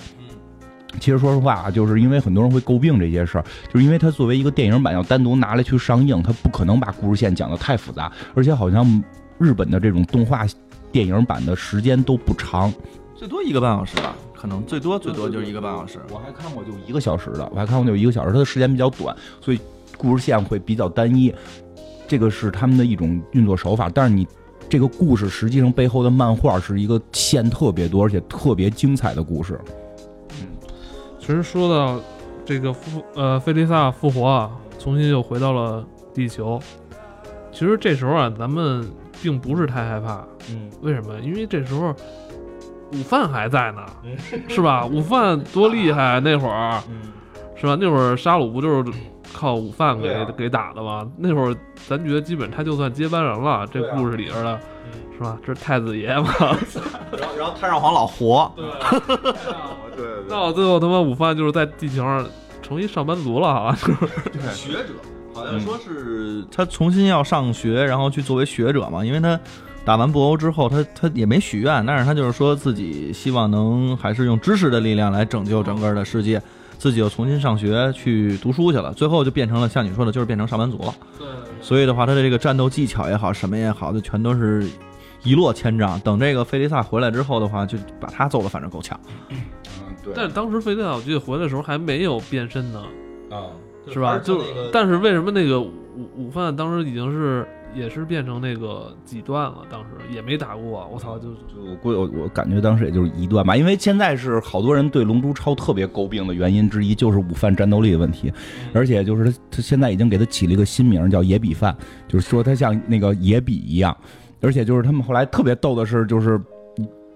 [1.00, 9.02] 其实说实话啊，就是因为很多人会诟病这些事儿，就是因为它作为一个电影版要单独拿来去上映，它不可能把故事线讲得太复杂，而且好像
[9.38, 10.46] 日本的这种动画
[10.92, 12.72] 电影版的时间都不长，
[13.16, 15.98] 最多一个半小时吧，可能最多最多就是一个半小时。
[16.10, 19.58] 我还看过就一个小时的，我还看过就一个小时，它的时间比较短，所以
[19.96, 21.34] 故事线会比较单一，
[22.06, 23.90] 这个是他们的一种运作手法。
[23.92, 24.28] 但是你。
[24.72, 29.60] 这个故事实际上背后的漫画是一个线特别多而且特别精彩的故事。
[30.40, 30.46] 嗯，
[31.18, 32.00] 其实说到
[32.42, 36.58] 这个复呃菲利萨复活啊，重新又回到了地球。
[37.52, 38.90] 其实这时候啊，咱们
[39.22, 40.26] 并不是太害怕。
[40.48, 41.20] 嗯，为什么？
[41.20, 41.94] 因为这时候
[42.94, 43.84] 午饭还在呢，
[44.48, 44.86] 是吧？
[44.86, 46.82] 午饭多厉害那会儿，
[47.56, 47.76] 是吧？
[47.78, 48.90] 那会儿沙鲁不就是？
[49.32, 51.06] 靠午饭给给打的嘛？
[51.16, 51.54] 那会儿
[51.88, 54.60] 咱觉得基本他就算接班人了，这故事里边的，
[55.16, 55.38] 是吧？
[55.46, 56.28] 这是太子爷嘛。
[57.18, 58.50] 然后然后太上皇老活。
[58.56, 58.64] 对
[59.96, 60.28] 对。
[60.28, 62.26] 到最后他妈午饭就是在地球上
[62.62, 63.94] 成一上班族了，好像是。
[64.54, 64.94] 学者，
[65.34, 69.04] 好像说是他重新要上学，然后去作为学者嘛。
[69.04, 69.38] 因为他
[69.84, 76.40] 打完布欧之后，他他也没许愿，但是他就是说自己希望能还是用知识的力量来拯救整个的世界。
[76.82, 80.92] 自己又重新上学去读书去了，最后就变成了像你说的，就是变成上班族了。
[81.16, 81.28] 对，
[81.60, 84.68] 所以的话，他的这个战斗技巧也好，什么也好，就全都是
[85.22, 86.00] 一落千丈。
[86.00, 88.98] 等这个费利萨回来之后的话，就把他揍的反正够呛。
[89.28, 89.36] 嗯，
[90.02, 90.12] 对。
[90.16, 92.82] 但是当时费利萨我记得回来的时候还没有变身呢。
[93.30, 93.46] 啊，
[93.86, 94.18] 是吧？
[94.18, 94.42] 就
[94.72, 95.70] 但是为什么那个午
[96.16, 99.58] 午饭当时已经是也是变成那个几段了？
[99.70, 108.32] 当时也没打过，我操，就就我估计我我感觉当时也就是一段吧，因为现在是好多人对《龙珠超》特别诟病的原因之一，就是午饭战斗力的问题，
[108.74, 111.74] 而且就是他他现在已经给他起了一个新名叫野比饭，
[112.06, 113.96] 就是说他像那个野比一样，
[114.40, 116.38] 而且就是他们后来特别逗的是，就是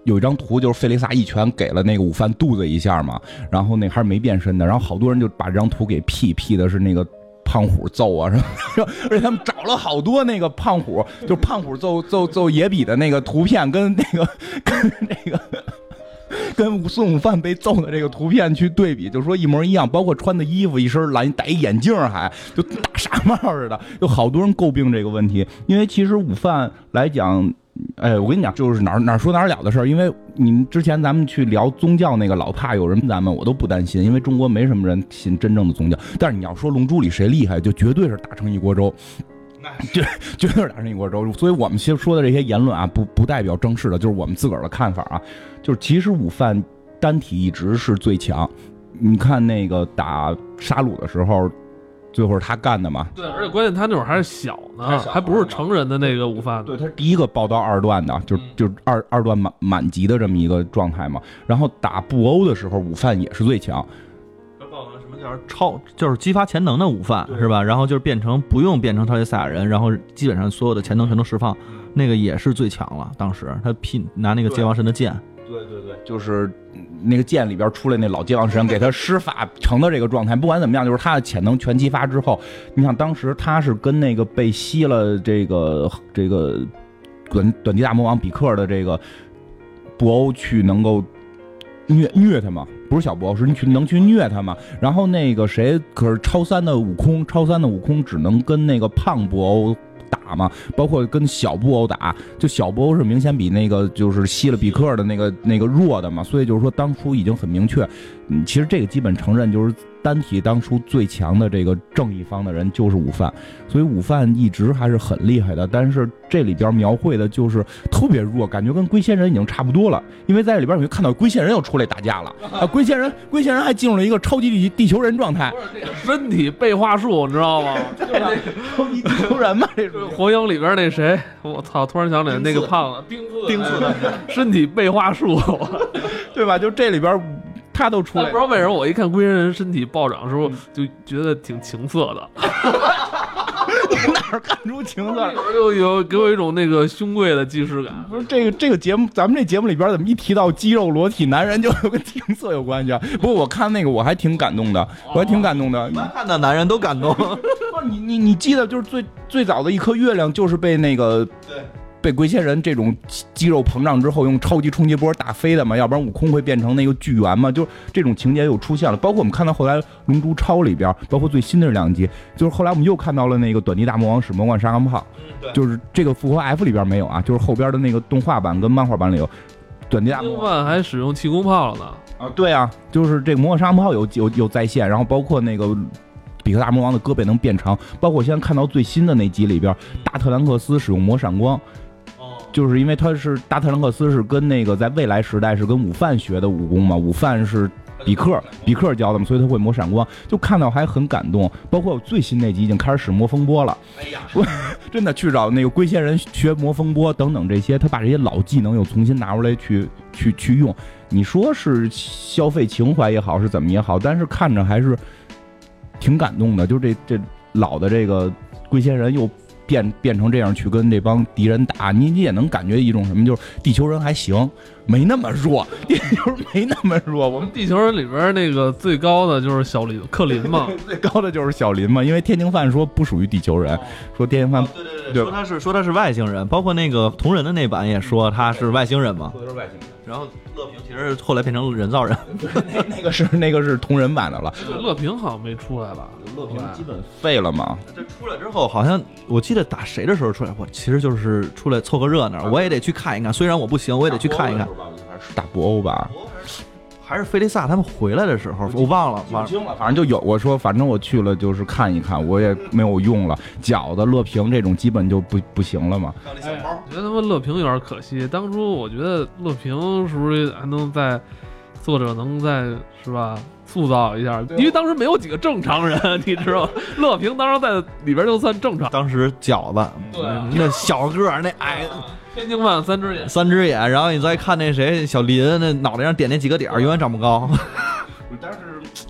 [0.05, 7.07] 有一张图，就是费利萨一拳给了那个午饭肚子一下嘛，然后那还是没变身的，然后好多人就把这张图给 P P 的是那个。
[7.47, 8.43] 胖虎揍啊什么，
[9.09, 14.29] 而且他们找了好多那个胖虎，就胖虎揍揍揍野比的那个图片，跟那个
[14.65, 15.39] 跟那个
[16.57, 27.53] 跟孙悟饭被揍的这个图片去对比，就说一模一样，包括穿的衣服，一身蓝，戴一眼镜，还就大傻帽似的，有好多人诟病这个问题，因为其实午饭来讲。
[27.97, 29.87] 哎，我跟你讲，就是哪儿哪儿说哪儿了的事儿。
[29.87, 35.97] 因为你们之前咱们去聊宗教那个，老怕有人咱们，我都不担心，因为中国没什么人信真正的宗教。
[36.19, 38.93] 但是你要说《龙珠》里谁厉害，就绝对是打成一锅粥，
[39.91, 40.05] 绝
[40.37, 41.31] 绝对是打成一锅粥。
[41.33, 45.21] 所以我们其实说的这些言论啊，不不代表正式的，就是我们自个儿的看法啊。
[45.61, 46.63] 就是其实午饭
[46.99, 48.49] 单体一直是最强。
[48.99, 51.49] 你看那个打沙鲁的时候。
[52.13, 53.07] 最后是他干的嘛？
[53.15, 56.63] 对，而且关键他那会儿还是小呢，还不是成人的那个午饭。
[56.65, 61.21] 对，他是第一个报到二段的，就就二二段满满级的这么一个状态嘛。
[61.45, 63.85] 然后打布欧的时候，午饭也是最强。
[64.71, 65.79] 报什么叫超？
[65.95, 67.63] 就是激发潜能的午饭是吧？
[67.63, 71.55] 然后就是变成不用变成超级赛亚人，然后基本上所有的潜能全都释放，
[71.93, 73.11] 那个也是最强了。
[73.17, 75.15] 当时他拼拿那个界王神的剑。
[75.47, 76.51] 对对对，就是
[77.01, 80.35] 那个剑里边出来那老界王神， 给他施法成的这个状态。
[80.35, 82.39] 不管怎么样，就是他的潜能全激发之后，
[82.75, 86.59] 你想当时他是跟那个被吸了这个这个
[87.31, 88.99] 短短笛大魔王比克的这个
[89.97, 91.03] 布欧去能够
[91.87, 92.67] 虐虐他吗？
[92.89, 94.55] 不是小布欧，是你去能去虐他吗？
[94.81, 99.75] 然后那个谁，可是超三的悟空，超三的悟空只能跟那个胖布欧。
[100.09, 107.87] 打嘛，包括跟小布欧打，就小布欧是明显比那个就是吸了比克的那个那个弱的嘛，所以就是说当初已经很明确，
[108.27, 109.73] 嗯，其实这个基本承认就是。
[110.07, 113.29] 单体当初最强的这个正义方的人就是午饭，
[113.67, 115.67] 所以午饭一直还是很厉害的。
[115.67, 120.01] 但是这里边描绘的就是特别弱，感觉跟龟仙人已经差不多了。
[120.25, 122.65] 因为在这里边你就看到龟仙人又出来打架了 啊！
[122.65, 125.53] 龟仙人，龟仙人还进入了一个超级地地球人状态，
[126.05, 127.75] 身体背话术，你知道吗？
[127.99, 128.13] 就是
[128.77, 131.85] 超级地球人嘛，这火影里边那谁，我操！
[131.85, 133.69] 突然想起来那个胖子丁次，丁子
[134.29, 135.37] 身体背话术，
[136.33, 136.57] 对吧？
[136.57, 137.21] 就这里边。
[137.77, 142.29] 他都出来，不知道为什么我一看龟仙人身体暴涨的时候，就觉得挺情色的。
[143.89, 145.33] 你哪儿看出情色？
[145.53, 147.93] 就有给我一种那个胸贵的既视感。
[148.09, 152.91] 不是这个这个节目，咱们这节目里边怎么一提到肌肉裸体男人，就有跟情色有关系？
[152.91, 152.99] 啊？
[153.21, 155.91] 不过我看那个我还挺感动的，我还挺感动的。
[156.13, 157.13] 看的男人都感动。
[157.15, 161.63] 不是你你你记得就是最最早的一颗月亮，就是被那个对。
[162.07, 162.95] 被龟仙人这种
[163.33, 165.75] 肌肉膨胀之后用超级冲击波打飞的嘛？
[165.75, 167.51] 要不然悟空会变成那个巨猿嘛？
[167.51, 168.95] 就这种情节又出现了。
[168.95, 175.05] 包括我们看到后来《龙珠超》里边，包括最新的两集，就是后来我们又看到了那个短笛大魔王使魔幻沙钢炮，
[175.53, 179.29] 就是这个复活 F 里边没有啊，就是后边的那个动画版跟漫画版里有
[179.89, 181.85] 短笛大魔王还使用气功炮了呢
[182.19, 182.31] 啊！
[182.33, 185.75] 对啊，就是这个魔幻沙钢炮有有有在线，然后包括那个
[186.41, 191.59] 比克大魔王的胳膊能变长，包括现在看到最新的那集里边，大特兰克斯使用魔闪光。
[192.57, 197.69] 就是因为他是大特兰克斯是跟那个在未来时代是跟午饭学的武功嘛，午饭是
[198.03, 201.51] 比克比克教的嘛，所以他会磨闪光，就看到还很感动。
[201.69, 204.21] 包括最新那集已经开始使魔风波了，哎呀，
[204.91, 210.75] 真的去找那个龟仙人学魔风波等等这些，他把这些老技能又重新拿出来去去去用。
[211.09, 214.97] 你说是消费情怀也好，是怎么也好，但是看着还是
[215.99, 216.65] 挺感动的。
[216.65, 217.19] 就这这
[217.51, 218.33] 老的这个
[218.67, 219.29] 龟仙人又。
[219.67, 224.49] 变变成这样去跟这帮敌人打，你你也能感觉一种什么，就是地球人还行，
[224.85, 227.27] 没那么弱，地球人没那么弱。
[227.27, 233.77] 我们地球人里边那个最高的就是小林克林嘛， 最高的就是小林嘛，因为天津饭说不属于地球人，
[234.15, 240.27] 说天津饭对对对，说他是说他是外星人，包括那个同人的那版也说他是外星人嘛，说他是外星人，然后。
[240.55, 242.17] 乐平其实后来变成人造人，
[242.73, 244.51] 那那个是那个是同人版的了。
[244.81, 246.09] 乐平好像没出来吧？
[246.35, 247.77] 乐平基本废了嘛。
[247.95, 253.31] 这出来之后，好像我记得打谁的时候出来，我其实就是出来凑个热闹，我也得去看一看。
[253.31, 254.67] 虽然我不行，我也得去看一看。
[255.19, 256.09] 是打博欧吧？
[257.07, 260.19] 还是菲利萨他们回来的时候，我忘了，忘了，反正就有。
[260.19, 263.39] 我说，反正我去了就是看一看，我也没有用了。
[263.61, 266.13] 饺子、乐平这种基本就不不行了嘛。
[266.25, 268.27] 我觉得他妈乐平有点可惜。
[268.27, 271.17] 当初我觉得乐平是不是还能在
[271.81, 276.69] 作者能在是吧塑造一下，因为当时没有几个正常人， 你知道吗？
[276.97, 277.69] 乐平当时在
[278.05, 281.81] 里边就算正常，当时饺子，对啊那小个儿那矮
[282.33, 287.49] 天津饭三只眼，三只眼，然后你再看那谁小林，那脑袋上点那几个点儿，永远长不高。
[288.41, 288.59] 但是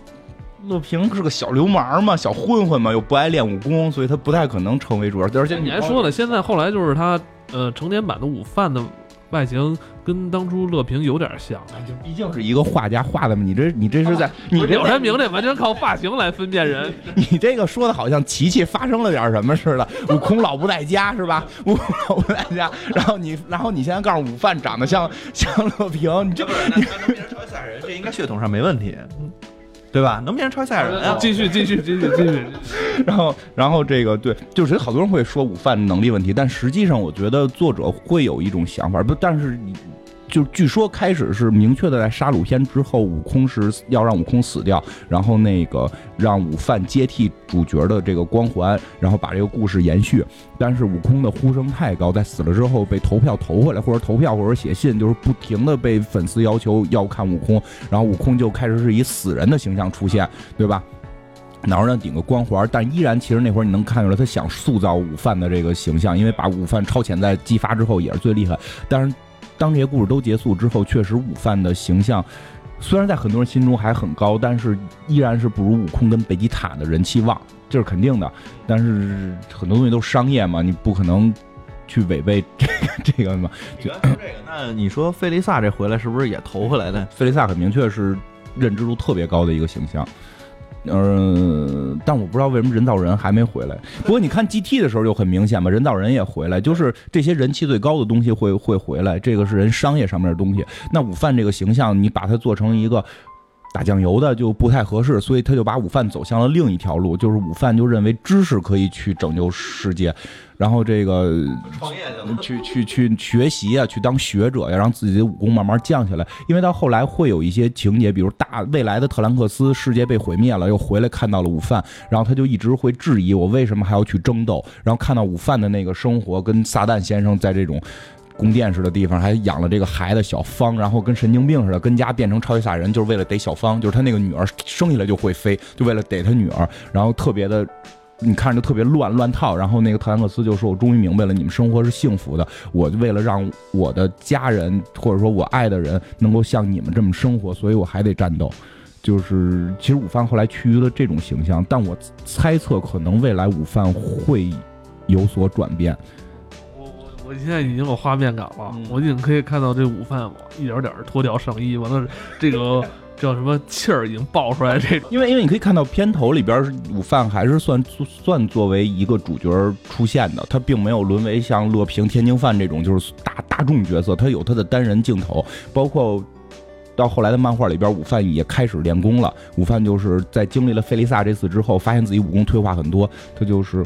[0.68, 5.40] 乐平是个小流氓嘛，小混混嘛，又不爱练武功，所以他不太可能成为主角。
[5.40, 7.20] 而且你还说呢，现在后来就是他
[7.54, 8.82] 呃成年版的午饭的
[9.30, 9.78] 外形
[10.08, 11.62] 跟当初乐平有点像。
[12.02, 21.46] 毕竟是一个画家画的嘛，你这你这是在你这鸟山明这完全靠发型来分辨人， 你这个说的好像琪琪发生了点什么似的，悟空老不在家是吧？
[21.66, 28.96] 悟空老不在家，然后你然后你现在告诉午饭长得像像乐平，你这那 能变成超级赛亚人，这应该血统上没问题，
[29.92, 30.22] 对吧？
[30.26, 31.18] 能变成超级赛亚人啊？
[31.20, 32.46] 继续继续继续继续，
[33.06, 39.74] 然后，然后这个对，就是好多人会说午饭能力问题，但实际上我觉得作者会有一种想法，不，但是你
[40.28, 50.24] 就据说开始是明确的，在杀戮篇之后，悟空是要让悟空死掉，然后那个让午饭接替主角的这个光环，然后把这个故事延续。
[50.58, 60.84] 但是悟空的呼声太高，在死了之后被投票投回来，或者投票或者写信，就是不停的被粉丝要求要看悟空，然后悟空就开始是以死人的形象出现，对吧？
[61.64, 68.58] 脑上顶个光环，但依然其实那会儿你能看出来，他想塑造午饭的这个形象，因为把午饭超潜在激发之后也是最厉害。
[68.88, 69.16] 但是
[69.58, 72.24] 当这些故事都结束之后，确实午饭的形象
[72.80, 74.78] 虽然在很多人心中还很高，但是
[75.08, 78.32] 依然是不如悟空跟贝吉塔的人气旺，这是肯定的。
[78.68, 81.34] 但是很多东西都是商业嘛，你不可能
[81.88, 83.50] 去违背这个 这个嘛。
[83.80, 87.04] 就这个，那你说费利萨这回来是不是也投回来的？
[87.08, 88.16] 费利萨很明确是
[88.56, 90.08] 认知度特别高的一个形象。
[90.92, 93.78] 嗯，但我不知道为什么人造人还没回来。
[94.04, 100.66] 不过你看 GT 的时候就很明显嘛，人造人也回来，就是这些人气最高的东西会会回来，这个是人商业上面的东西。
[100.92, 103.04] 那午饭这个形象，你把它做成一个
[103.78, 110.12] 打酱油的就不太合适，所以他就把午饭走向了另一条路，就是午饭就认为知识可以去拯救世界，
[110.58, 111.46] 然后这个
[111.78, 112.38] 创业去了。
[112.42, 116.26] 去去去学习啊，去当学者呀，让自己的武功慢慢降下来。
[116.50, 124.66] 因为到后来会有一些情节，比如大未来的特兰克斯世界被毁灭了，又回来看到了午饭，然后他就一直会质疑我为什么还要去争斗。
[124.84, 127.80] 然后看到午饭的那个生活，跟撒旦先生在这种。
[128.38, 137.68] 宫殿似的地方还养了这个孩子小芳，然后跟神经病似的，跟家变成超级赛人，就是为了逮小芳，就是他那个女儿生下来就会飞，就为了逮他女儿，然后特别的
[138.20, 142.48] 你看着就特别乱乱套，然后那个特兰克斯就说：“我终于明白了，你们生活是幸福的。
[142.72, 148.52] 我为了让我的家人或者说我爱的人能够像你们这么生活，所以我还得战斗。”
[149.04, 154.50] 就是其实午饭后来趋于了这种形象，但我猜测可能未来午饭会
[155.06, 155.96] 有所转变。
[157.28, 162.08] 我现在已经有画面感了，嗯我已经可以看到这午饭一点点脱掉上衣，完了
[162.40, 162.82] 这个
[163.18, 167.84] 叫什么气儿已经爆出来，这种因为因为你可以看到片头里边午饭还是算
[168.24, 169.50] 算作为一个主角
[169.90, 176.24] 出现的，他并没有沦为像乐平、天津饭这种就是大大众角色，他有他的单人镜头，包括。
[176.96, 179.32] 到后来的漫画里边，午饭也开始练功了。
[179.56, 183.86] 午饭就是在经历了费利萨这次之后，发现自己武功退化很多，他就是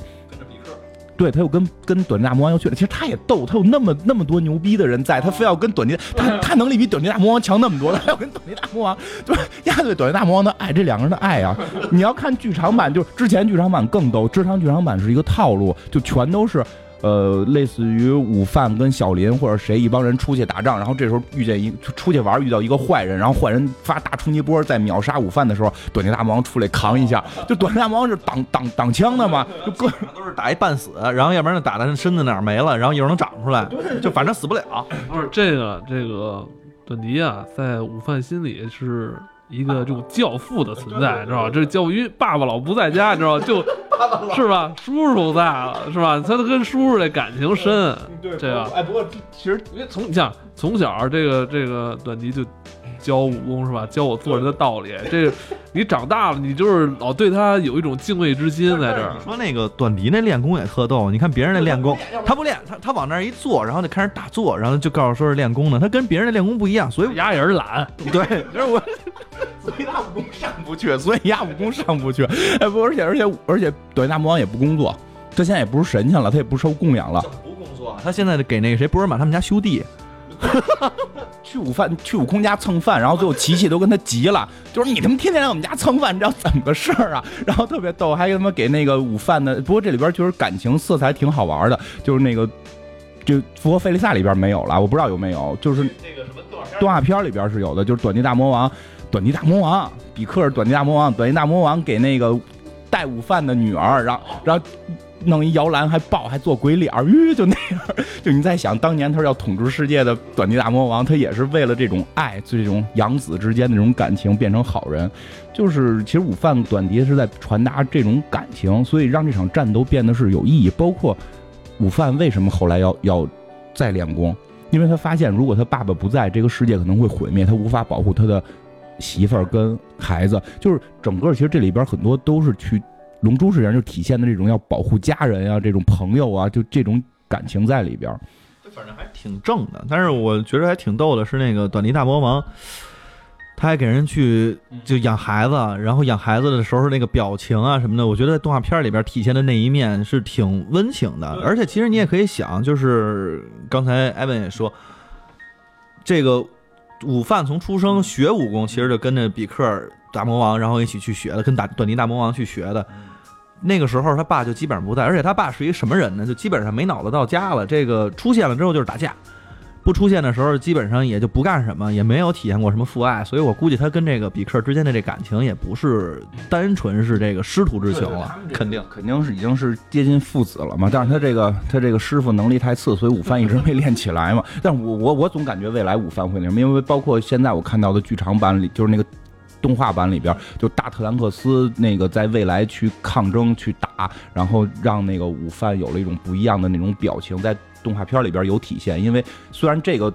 [1.22, 2.74] 对他又跟跟短笛大魔王又去了。
[2.74, 11.56] 其实他也逗，他有那么那么多牛逼的人在，他非要跟短笛，他他能力比短笛大魔王强那么多，他要跟短笛大魔王，就是压对短笛大魔王的爱，这两个人的爱啊！
[11.92, 16.66] 你要看剧场版，就是之前剧场版更逗，之前剧场版是一个套路，就全都是。
[17.02, 33.68] 呃，类似于午饭跟小林或者谁一帮人出去打仗，然后这时候遇见一出去玩遇到一个坏人，然后坏人发大冲击波在秒杀午饭的时候，短笛大魔王出来扛一下， 就短笛大魔王是挡挡挡枪的嘛，就各 都是打一半死，然后要不然就打他身子哪儿没了，然后一会儿能长出来，
[34.02, 34.64] 就反正死不了。
[35.10, 36.46] 不是这个这个
[36.86, 39.16] 短笛啊，在午饭心里是
[39.50, 41.50] 一个这种教父的存在，知道吧？
[41.50, 43.46] 这教育爸爸老不在家，你知道吧？
[43.46, 43.64] 就
[44.36, 44.74] 是吧？
[44.84, 46.22] 叔叔在了，是吧？
[46.26, 52.44] 他都跟叔叔这感情深，对这个哎，不过其实因为从你像从小这个这个短笛就
[53.02, 53.86] 教武功是吧？
[53.88, 54.94] 教我做人的道理。
[55.10, 55.34] 这个
[55.74, 59.14] 你长大了，你就是老对他有一种敬畏之心在这儿。
[59.18, 68.82] 你说那个短笛那练功也特逗，你看别人那练功，他不练，他他往那儿一坐，然后就开始打坐，然后就告诉说是练功呢，他跟别人的练功不一样，所以丫也是懒， 对，就是我
[69.64, 72.26] 所以他武功上不去，所以压武功上不去。
[72.60, 74.96] 哎不，而且而且而且短笛大魔王也不工作，
[75.36, 77.22] 他现在也不是神仙了，他也不受供养了。
[77.44, 79.84] 不工作，他现在给那个谁博尔玛他们家修地，
[81.44, 87.24] 去午饭去悟空家蹭饭，然后最后琪琪都跟他急了，就是你他妈天天来我们家蹭饭，你知道怎么个事儿啊？
[87.46, 92.48] 然后特别逗，还他妈给那个午饭的，不过这里边确实感情色彩挺好玩的，就是那个
[93.26, 96.42] 就《复活费利萨》里边没有了，我不知道有没有，就是那个什么
[96.80, 98.72] 动画片里边是有的，就是短笛大魔王，
[99.10, 102.38] 短笛大魔王，比克是短笛大魔王，短笛大魔王给那个
[102.90, 104.66] 带午饭的女儿，然后然后
[105.26, 107.80] 弄一摇篮还抱还做鬼脸儿，吁就那样，
[108.24, 115.10] 就你在想当年他是要统治世界的短笛大魔王，他也是为了这种爱，这种养子之间的这种感情变成好人，
[115.54, 121.18] 就是其实午饭短笛是在传达这种感情，所以让这场战斗变得是有意义，包括
[121.80, 123.28] 午饭为什么后来要要
[123.74, 124.36] 再练功。
[124.70, 128.42] 因为他发现，如果他爸爸不在，这个世界可能会毁灭，他无法保护他的
[129.00, 130.42] 媳妇儿跟孩子。
[130.62, 132.82] 就是整个，其实这里边很多都是去
[133.22, 138.12] 龙珠实际上就体现的这种要保护家人啊、这种朋友啊，就这种感情在里边。
[138.74, 139.86] 反正还挺正的。
[139.90, 142.42] 但是我觉得还挺逗的是那个短笛大魔王，
[143.58, 151.28] 他还给人去就养孩子，然后养孩子的时候那个表情啊什么的，我觉得在动画片里边体现的那一面是挺温情的。
[151.42, 154.72] 而且其实你也可以想，就是刚才艾文也说，
[156.06, 156.42] 这个
[157.04, 162.88] 午饭从出生学武功，其实就跟着比克大魔王，然后一起去学的，跟打短笛大魔王去学的。
[163.62, 166.26] 那个时候他爸就基本上不在，而且他爸是一个什么人呢？
[166.26, 167.66] 就基本上没脑子到家了。
[167.66, 169.14] 这个出现了之后就是打架，
[169.84, 173.24] 不出现的时候基本上也就不干什么，也没有体验过什么父爱。
[173.24, 178.84] 所以我估计他跟这个比克之间的这感情也不是单纯是这个师徒之情了，肯定。
[178.90, 184.44] 肯定是已经是接近父子了嘛，但是他这个他这个师傅能力太次，所以午饭一直没练起来嘛。
[184.62, 189.06] 但我我我总感觉未来午饭会那什么，因为包括现在我看到的剧场版里，就是那个
[189.62, 199.02] 动画版里边，就大特兰克斯那个在未来去抗争去打，然后让那个午饭有了一种不一样的那种表情，在动画片里边有体现。
[199.02, 200.14] 因为虽然这个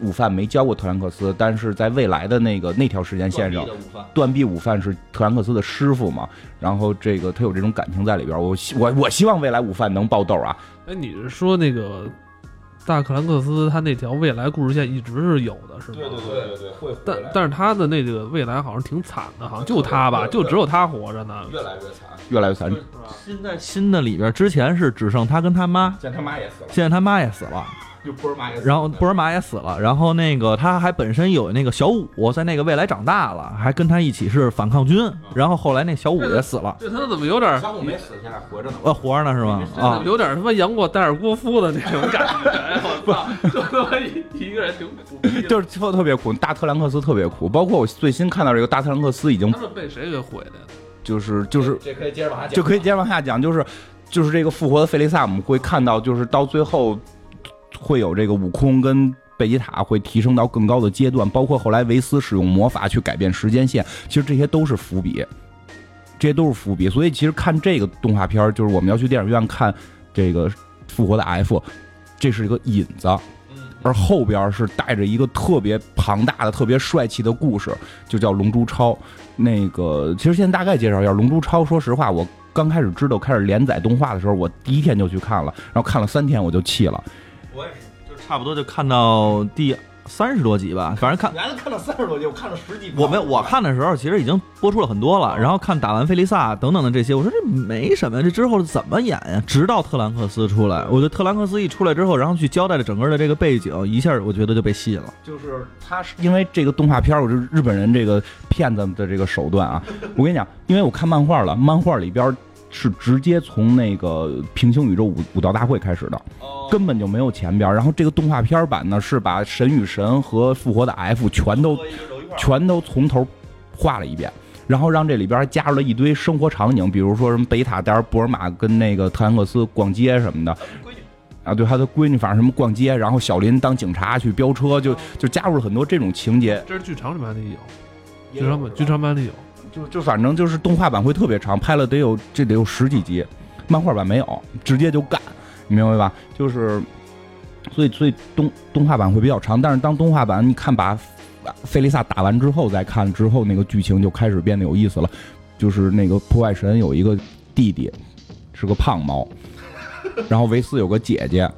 [0.00, 3.66] 午饭没教过特兰克斯，但是在未来的那个那条时间线上，
[4.12, 6.28] 断臂午饭是特兰克斯的师傅嘛，
[6.58, 8.40] 然后这个他有这种感情在里边。
[8.40, 10.56] 我希我我希望未来午饭能爆豆啊！
[10.86, 12.10] 哎，你是说那个
[12.84, 15.98] 大克兰克斯他那条未来故事线一直是有的，是吗？
[15.98, 21.44] 对对，会但但是他的那个未来好像挺惨的，好像就他吧，就只有他活着呢。
[21.52, 22.72] 越来越惨，越来越惨。
[23.24, 27.64] 新在新的里边之前是只剩他跟他妈，现在他妈也死了，现在他妈也死了。
[28.04, 38.76] 就波尔玛也死了，然后布尔玛也死了，然后那个他还本身有那个小五，在那个未来长大了，还跟他一起是反抗军，然后后来那小五也死了，这他怎么有点小五没死，现在活着呢。
[38.82, 39.62] 呃，活着呢是吗？
[39.78, 42.50] 啊，有点他妈杨过戴尔郭夫的那种感觉，
[43.06, 45.48] 我操，就他妈一一个人挺苦。
[45.48, 50.66] 就是特特别苦，大特兰克斯特别苦，包括我最新看到这个大特兰克斯已经他是被谁给毁的呀？
[51.04, 53.64] 就是就是这可以接着往下就可以接着往下讲，就是
[54.08, 56.98] 就是这个复活的费利萨，我们会看到，就是到最后
[57.82, 65.26] 会有这个悟空跟贝吉塔会提升到更高的阶段，包括后来维斯使用魔法去改变时间线，其实这些都是伏笔，
[66.18, 66.88] 这些都是伏笔。
[66.88, 69.74] 所以其实看这个动画片儿，就是我们要去电影院看
[70.14, 70.48] 这个
[70.86, 71.60] 复活的 F，
[72.20, 73.08] 这是一个引子。
[73.84, 77.76] 而后边是带着一个特别庞大的、特别帅气的故事，
[78.06, 78.92] 就叫《龙珠超》。
[79.34, 81.62] 那个，其实先大概介绍一下《龙珠超》。
[81.66, 87.02] 说实话，我刚开始知道开始连载动画的时候，我第一天就去看了，然后看了三天我就弃了。
[87.54, 87.78] 我也是，
[88.08, 89.76] 就差不多就看到第
[90.06, 92.92] 三十多集吧，反正看原来看到三十多集，我看了十几。
[92.96, 99.40] 我没有，我看的时候其实已经播出了很多了，然后看打完菲利萨等等的这些，我说这没什么，这之后怎么演呀？
[99.46, 105.14] 直到特兰克斯出来，我觉得特兰克斯一出来之后，然后去交代了整个的这个背景，一下我觉得就被吸引了。
[105.22, 109.80] 就是他是因为这个动画片儿，我是日本人这个骗子的这个手段啊。
[110.16, 112.36] 我跟你讲，因为我看漫画了，漫画里边
[112.72, 116.20] 是直接从那个平行宇宙武武道大会开始的，
[116.70, 117.72] 根本就没有前边。
[117.72, 121.78] 然后这个动画片版呢，是把神与神和复活的 F 全都
[122.36, 123.24] 全都从头
[123.76, 124.32] 画了一遍。
[124.66, 130.56] 然后让这里边还加入了一堆生活场景，比如说什么贝塔带着布尔玛跟那个特兰克斯逛街什么的，
[131.44, 136.62] 啊，对，他的闺女，反正什么逛街，然后小林当警察去飙车，就就加入了很多这种情节。
[136.66, 137.50] 这是剧场里面里
[138.32, 139.32] 有，剧场版剧场版里有。
[139.72, 143.24] 就就反正就是动画版会特别长，拍了得有这得有十几集，
[143.68, 145.20] 漫画版没有，直接就干，
[145.66, 146.12] 你明白吧？
[146.38, 146.80] 就是，
[147.74, 150.98] 所以所以动动画版会比较长，但是当动画版你看把
[151.64, 155.10] 费利萨打完之后再看之后，那个剧情就开始变得有意思了。
[155.58, 157.16] 就是那个破坏神有一个
[157.54, 157.90] 弟弟，
[158.52, 159.26] 是个胖猫，
[160.28, 161.50] 然后维斯有个姐姐。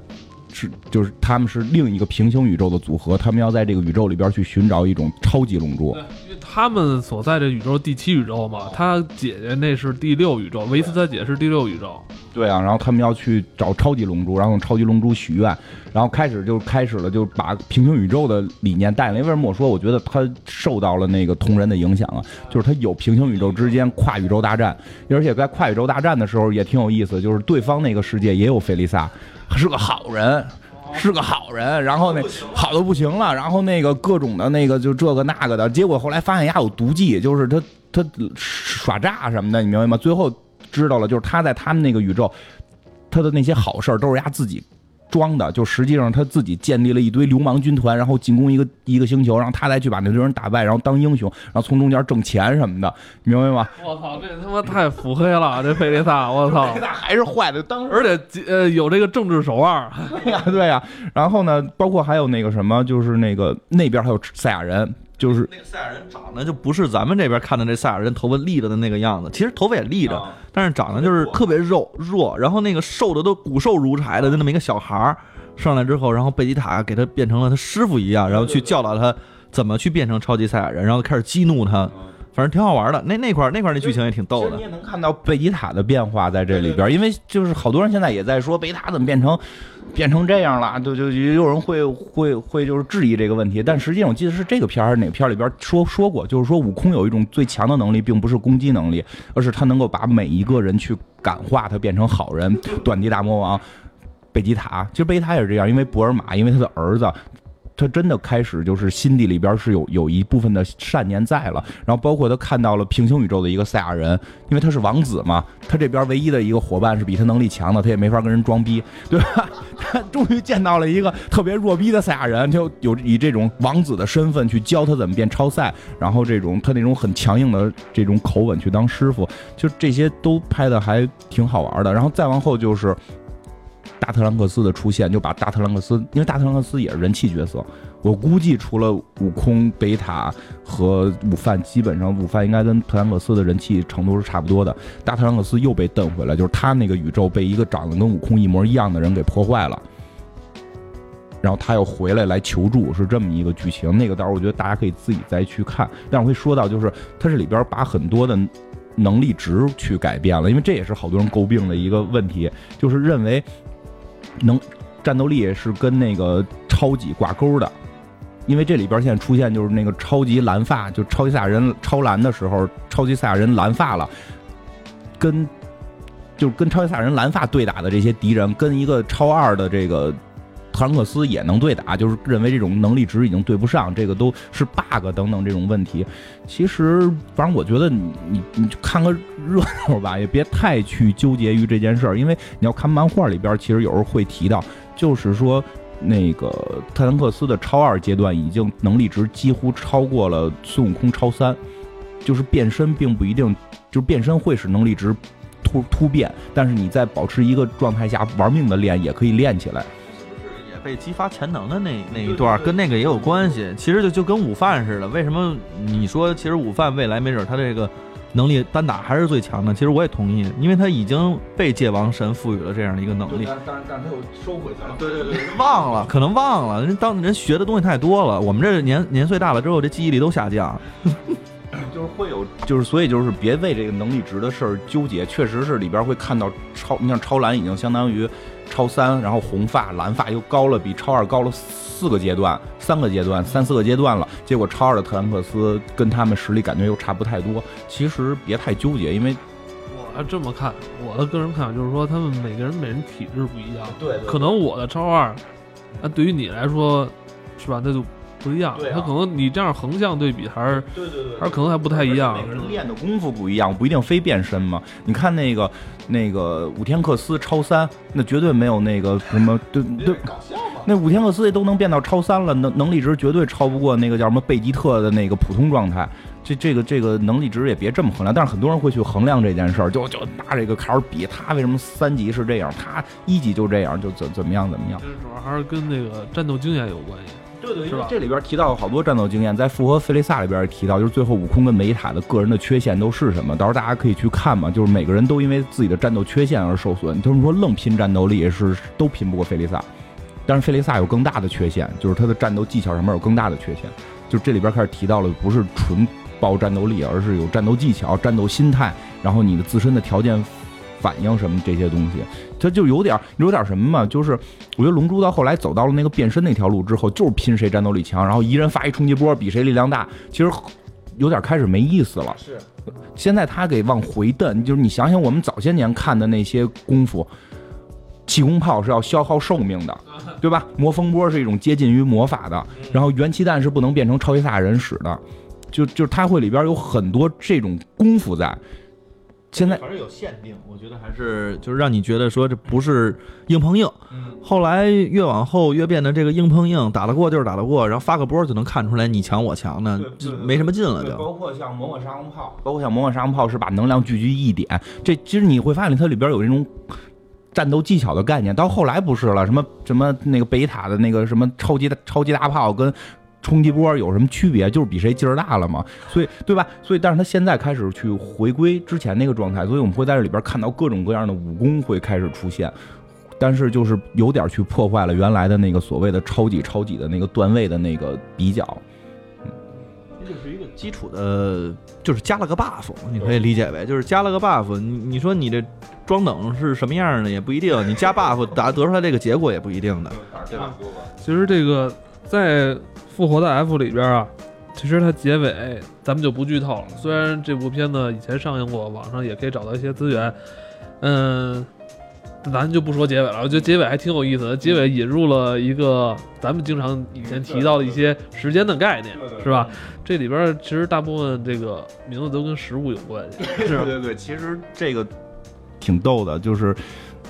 [0.53, 5.97] 是，就是他们是另一个平行宇宙的组合，他们要在这个宇宙里边去寻找一种超级龙珠。
[6.55, 12.01] 他们所在的宇宙第七宇宙嘛，他姐姐那是第六宇宙，维斯他姐是第六宇宙。
[12.33, 15.59] 对啊，然后他们要去找超级龙珠，然后用超级龙珠许愿，
[15.93, 19.15] 然后开始就开始了，就把平行宇宙的理念带来。
[19.15, 22.23] 为什么我说我觉得他受到了那个同人的影响啊？
[22.49, 24.77] 就是他有平行宇宙之间跨宇宙大战，
[25.11, 29.11] 而且在跨宇宙大战的时候也挺有意思，就是对方那个世界也有菲利萨，
[29.57, 30.47] 是个好人。
[30.97, 32.23] 是个好人，然后那
[32.55, 39.97] 好的不行了，然后那个各种的那个就这个那个的，结果后来发现丫有毒计，就是他他耍诈什么的，你明白吗？
[39.97, 40.33] 最后
[40.73, 42.31] 知道了，就是他在他们那个宇宙，
[43.11, 44.63] 他的那些好事都是丫自己。
[45.11, 52.93] 装的，就实际上他自己建立了一堆流氓军团，然后进攻一个一个星球，然后他再去把那堆人打败，然后当英雄，然后从中间挣钱什么的，
[53.23, 53.69] 明白吗？
[53.85, 59.91] 我操，这他妈太腹黑了，这贝利萨，我操，贝雷萨还是坏的，当时而且呃有这个政治手腕，
[60.25, 60.83] 对呀对呀。
[61.13, 70.21] 然后呢，包括还有那个什么，就是那个那边还有赛亚人，就是那个赛亚人长得就不是咱们这边看的这赛亚人头发立着的那个样子，其实头发也立着。
[70.53, 75.17] 但是长得就是特别肉弱，然后那个瘦的都骨瘦如柴的就那么一个小孩儿
[75.57, 79.15] 上来之后，然后贝吉塔给他变成了他师傅一样，然后去教导他
[79.51, 81.91] 怎么去变成超级赛亚人，然后开始激怒他，
[82.35, 83.03] 反正挺好玩的。
[83.07, 84.57] 那那块那块那剧情也挺逗的。
[84.57, 89.39] 你也能看到贝吉塔的变化在这里边，因为就是好多人现在也在说贝塔怎么变成。
[89.93, 99.05] 变成这样了，就就也有人会会会就是质疑这个问题，但实际上我记得是这个片儿还是哪个片儿里边说说过，就是说悟空有一种最强的能力，并不是攻击能力，
[99.35, 102.53] 而是他能够把每一个人去感化他变成好人。
[102.83, 103.61] 短笛大魔王
[104.33, 107.07] 贝吉塔，其实贝吉塔也是这样，因为博尔玛，因为他的儿子。
[107.77, 114.19] 他真的开始就是心底里边是有有一部分的善念在了，然后包括他看到了平行宇宙的一个赛亚人，
[114.49, 119.49] 因为他是王子嘛，他这边唯一的一个伙伴是比他能力强的，他也没法跟人装逼，对吧？
[119.77, 131.93] 他终于见到了一个特别弱逼的赛亚人，就有以这种王子的身份去教他怎么变超赛，然后这种他那种很强硬的这种口吻去当师傅，就这些都拍的还挺好玩的。
[131.93, 132.97] 然后再往后就是。
[133.99, 137.65] 大特兰克斯的出现，就把大特兰克斯，因为大特兰克斯也是人气角色，
[138.03, 140.33] 我估计除了悟空、贝塔
[140.65, 144.77] 和午饭，基本上午饭应该跟特兰克斯的人气程度是差不多的。
[145.05, 149.83] 大特兰克斯又被蹬回来，就是他那个宇宙被一个长得跟悟空一模一样的人给破坏了，
[151.41, 153.97] 然后他又回来来求助，是这么一个剧情。
[153.97, 155.89] 那个到时候我觉得大家可以自己再去看。
[156.11, 158.39] 但我会说到，就是他这里边把很多的
[158.97, 163.43] 能力值去改变了，因为这也是好多人诟病的一个问题，就是认为。
[164.41, 164.59] 能
[165.03, 167.71] 战斗力是跟那个超级挂钩的，
[168.47, 174.09] 因为这里边现在出现就是那个超级蓝发，就超级赛亚人超蓝的时候，超级赛亚人蓝发了，
[175.19, 175.49] 跟
[176.37, 180.13] 就是跟超级赛亚人蓝发对打的这些敌人，跟一个超二的这个
[180.75, 186.05] 特兰克斯也能对打，就是认为这种能力值已经对不上，这个都是 bug 等等这种问题。
[186.49, 194.65] 其实，反正我觉得你你你看个热闹吧，也别太去纠结于这件事儿，因为你要看漫画里边，其实有时候会提到，
[194.97, 195.63] 就是说
[196.01, 196.51] 那个
[196.93, 201.57] 特兰克斯的超二阶段已经能力值几乎超过了孙悟空超三，
[202.25, 203.55] 就是变身并不一定，
[203.93, 205.15] 就是变身会使能力值
[205.63, 209.87] 突突变，但是你在保持一个状态下玩命的练，也可以练起来。
[210.85, 213.73] 被激发潜能的那那一段，跟那个也有关系。
[213.75, 215.57] 其实就就跟午饭似的，为什么
[215.87, 217.89] 你说其实午饭未来没准他这个
[218.33, 219.73] 能力单打还是最强的？
[219.73, 223.45] 其实我也同意，因为他已经被界王神赋予了这样的一个能力。
[223.47, 224.95] 但但但他又收回去了。
[224.99, 226.85] 对对对，忘了，可能忘了。
[226.85, 230.79] 人当人学的东西太多了，我们这年年岁大了之后，这记忆力都下降。
[231.93, 235.25] 就是会有，就是所以就是别为这个能力值的事儿纠结。
[235.27, 238.29] 确实是里边会看到超，你像超蓝已经相当于。
[238.71, 244.27] 超三，然后红发蓝发又高了，比超二高了四个阶段，三个阶段，三四个阶段了。
[244.45, 247.63] 结果超二的特兰克斯跟他们实力感觉又差不太多。
[247.89, 249.37] 其实别太纠结，因为
[249.97, 250.73] 我这么看，
[251.07, 253.87] 我的个人看法就是说，他们每个人每人体质不一样。
[253.99, 255.35] 对，可能我的超二，
[256.03, 257.09] 那对于你来说，
[257.59, 257.81] 是吧？
[257.85, 258.05] 那就。
[258.45, 262.37] 不一样，他可能你这样横向对比还是，对对对，还是可能还不太一样。
[262.37, 264.81] 每个人练的功夫不一样，不一定非变身嘛。
[265.07, 265.69] 你看那个
[266.07, 270.83] 那个武天克斯超三，那绝对没有那个什么，对对，搞笑嘛。
[270.87, 276.07] 那武天克斯也都能变到超三了，能能力值绝对超不过那个叫什么贝吉特的那个普通状态。
[276.43, 285.01] 这这个这个能力值也别这么衡量，但是很多人会去衡量这件事儿，就就拿这个坎儿比他为什么三级是这样，他一级就这样，就怎怎么样怎么样。
[285.01, 287.33] 这主要还是跟那个战斗经验有关系。
[287.65, 293.57] 对对，因为这里边提到好多战斗经验，在复活费利萨里边也提到，就是最后悟空跟梅塔的个人的缺陷都是什么？
[293.57, 297.21] 到时候大家可以去看嘛，就是每个人都因为自己的战斗缺陷而受损。
[297.23, 299.83] 他们说愣拼战斗力是都拼不过费利萨，
[300.47, 303.85] 但是费利萨有更大的缺陷，就是他的战斗技巧上面有更大的缺陷。
[304.29, 306.07] 就这里边开始提到了，不是纯
[306.41, 308.93] 爆战斗力，而是有战斗技巧、战斗心态，
[309.23, 310.45] 然后你的自身的条件。
[311.01, 312.13] 反应什么这些东西，
[312.65, 314.33] 它就有点有点什么嘛，就是
[314.79, 320.09] 我觉得龙珠到后来走到了那个变身那条路之后，就是拼谁战斗力强，然后一人发一冲击波，比谁力量大。
[320.31, 320.51] 其实
[321.19, 322.35] 有点开始没意思了。
[322.39, 322.57] 是，
[323.15, 327.27] 现在他给往回蹬，就是你想想我们早些年看的那些功夫，
[328.27, 329.97] 气功炮是要消耗寿命的，
[330.41, 330.67] 对吧？
[330.79, 335.19] 魔风波是一种接近于魔法的，然后元气弹是不能变成超级赛亚人使的，
[335.71, 338.57] 就就是它会里边有很多这种功夫在。
[339.55, 343.89] 现在反正有限定，我觉得还是就是让你觉得说这不是硬碰硬。
[344.43, 351.17] 后来越往后越变得这个硬碰硬，打得过就是打得过，然后发个波就能看出来你强我强的，就没什么劲了就。
[351.17, 354.69] 包括像魔法沙龙炮，包括像魔法沙龙炮是把能量聚集一点，
[355.05, 356.67] 这其实你会发现它里边有这种
[357.53, 358.53] 战斗技巧的概念。
[358.53, 362.93] 到后来不是了，什么什么那个北塔的那个什么超级超级大炮跟。
[363.45, 364.71] 冲击波有什么区别？
[364.71, 366.67] 就是比谁劲儿大了嘛，所以对吧？
[366.83, 372.73] 所以，但是他现在开始去回归之前那个状态，所以我们会在这里边看到各种各样的武功会开始出现，
[373.39, 378.67] 但是就是有点去破坏了原来的那个所谓的超级超级的那个段位的那个比较。
[380.27, 381.71] 这就是一个基础的，
[382.03, 384.79] 就是加了个 buff，你可以理解为就是加了个 buff。
[384.79, 385.63] 你你说你这
[386.07, 390.11] 装等是什么样的也不一定，你加 buff 打得出来这个结果也不一定的，
[390.49, 390.75] 对吧？
[391.19, 391.93] 其实这个
[392.25, 392.77] 在。
[393.17, 394.27] 复活的 F 里边啊，
[394.75, 396.85] 其实它结尾咱们就不剧透了。
[396.97, 400.35] 虽然这部片子以前上映过，网上也可以找到一些资源，
[401.03, 401.65] 嗯，
[402.53, 403.39] 咱就不说结尾了。
[403.41, 409.69] 我觉得结尾还挺有意思的，结尾引入了一个咱们经常以前提到的一些时间的概念，是吧？
[410.05, 413.45] 这里边其实大部分这个名字都跟食物有关系。
[413.57, 415.07] 对，对对，其实这个
[415.79, 416.75] 挺逗的，就是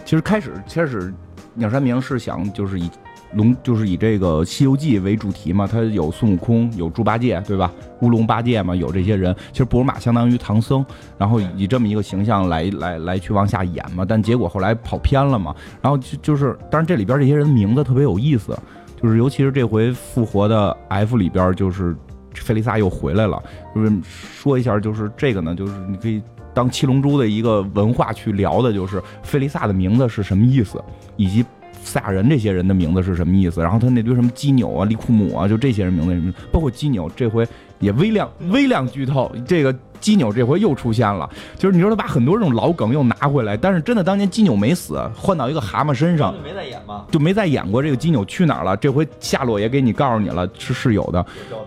[0.02, 1.12] 其实开始开始
[1.52, 2.90] 鸟山明是想就是以。
[3.34, 7.72] 龙就是以这个《西游记》为主题嘛，它有孙悟空，有猪八戒，对吧？
[8.00, 9.34] 乌龙八戒嘛，有这些人。
[9.52, 10.84] 其实布尔玛相当于唐僧，
[11.18, 14.04] 然后以这么一个形象来来来去往下演嘛。
[14.06, 15.54] 但结果后来跑偏了嘛。
[15.80, 18.58] 然后就就是，当然这里边这些人的名字特别有意思，
[19.02, 21.96] 就是尤其是这回复活的 F 里边，就是
[22.34, 23.42] 费利萨又回来了。
[23.74, 26.22] 就是说一下，就是这个呢，就是你可以
[26.52, 30.82] 当七龙珠的一个文化去聊的，就是费利萨的名字是什么意思，
[31.16, 31.44] 以及。
[31.84, 33.60] 赛亚人这些人的名字是什么意思？
[33.60, 37.46] 然后他那堆什么基纽啊、利库姆啊，就这些人名字什么，包括基纽，这回
[37.78, 41.28] 也微量微量剧透，这个基纽这回又出现了。
[41.58, 47.04] 就是你说他把很多这种老梗又拿回来，但是真的当年基纽没死，换到一个蛤蟆身上，没再演吗？
[47.10, 48.76] 就没再演过这个基纽去哪儿了？
[48.76, 51.24] 这回下落也给你告诉你了，是是有的。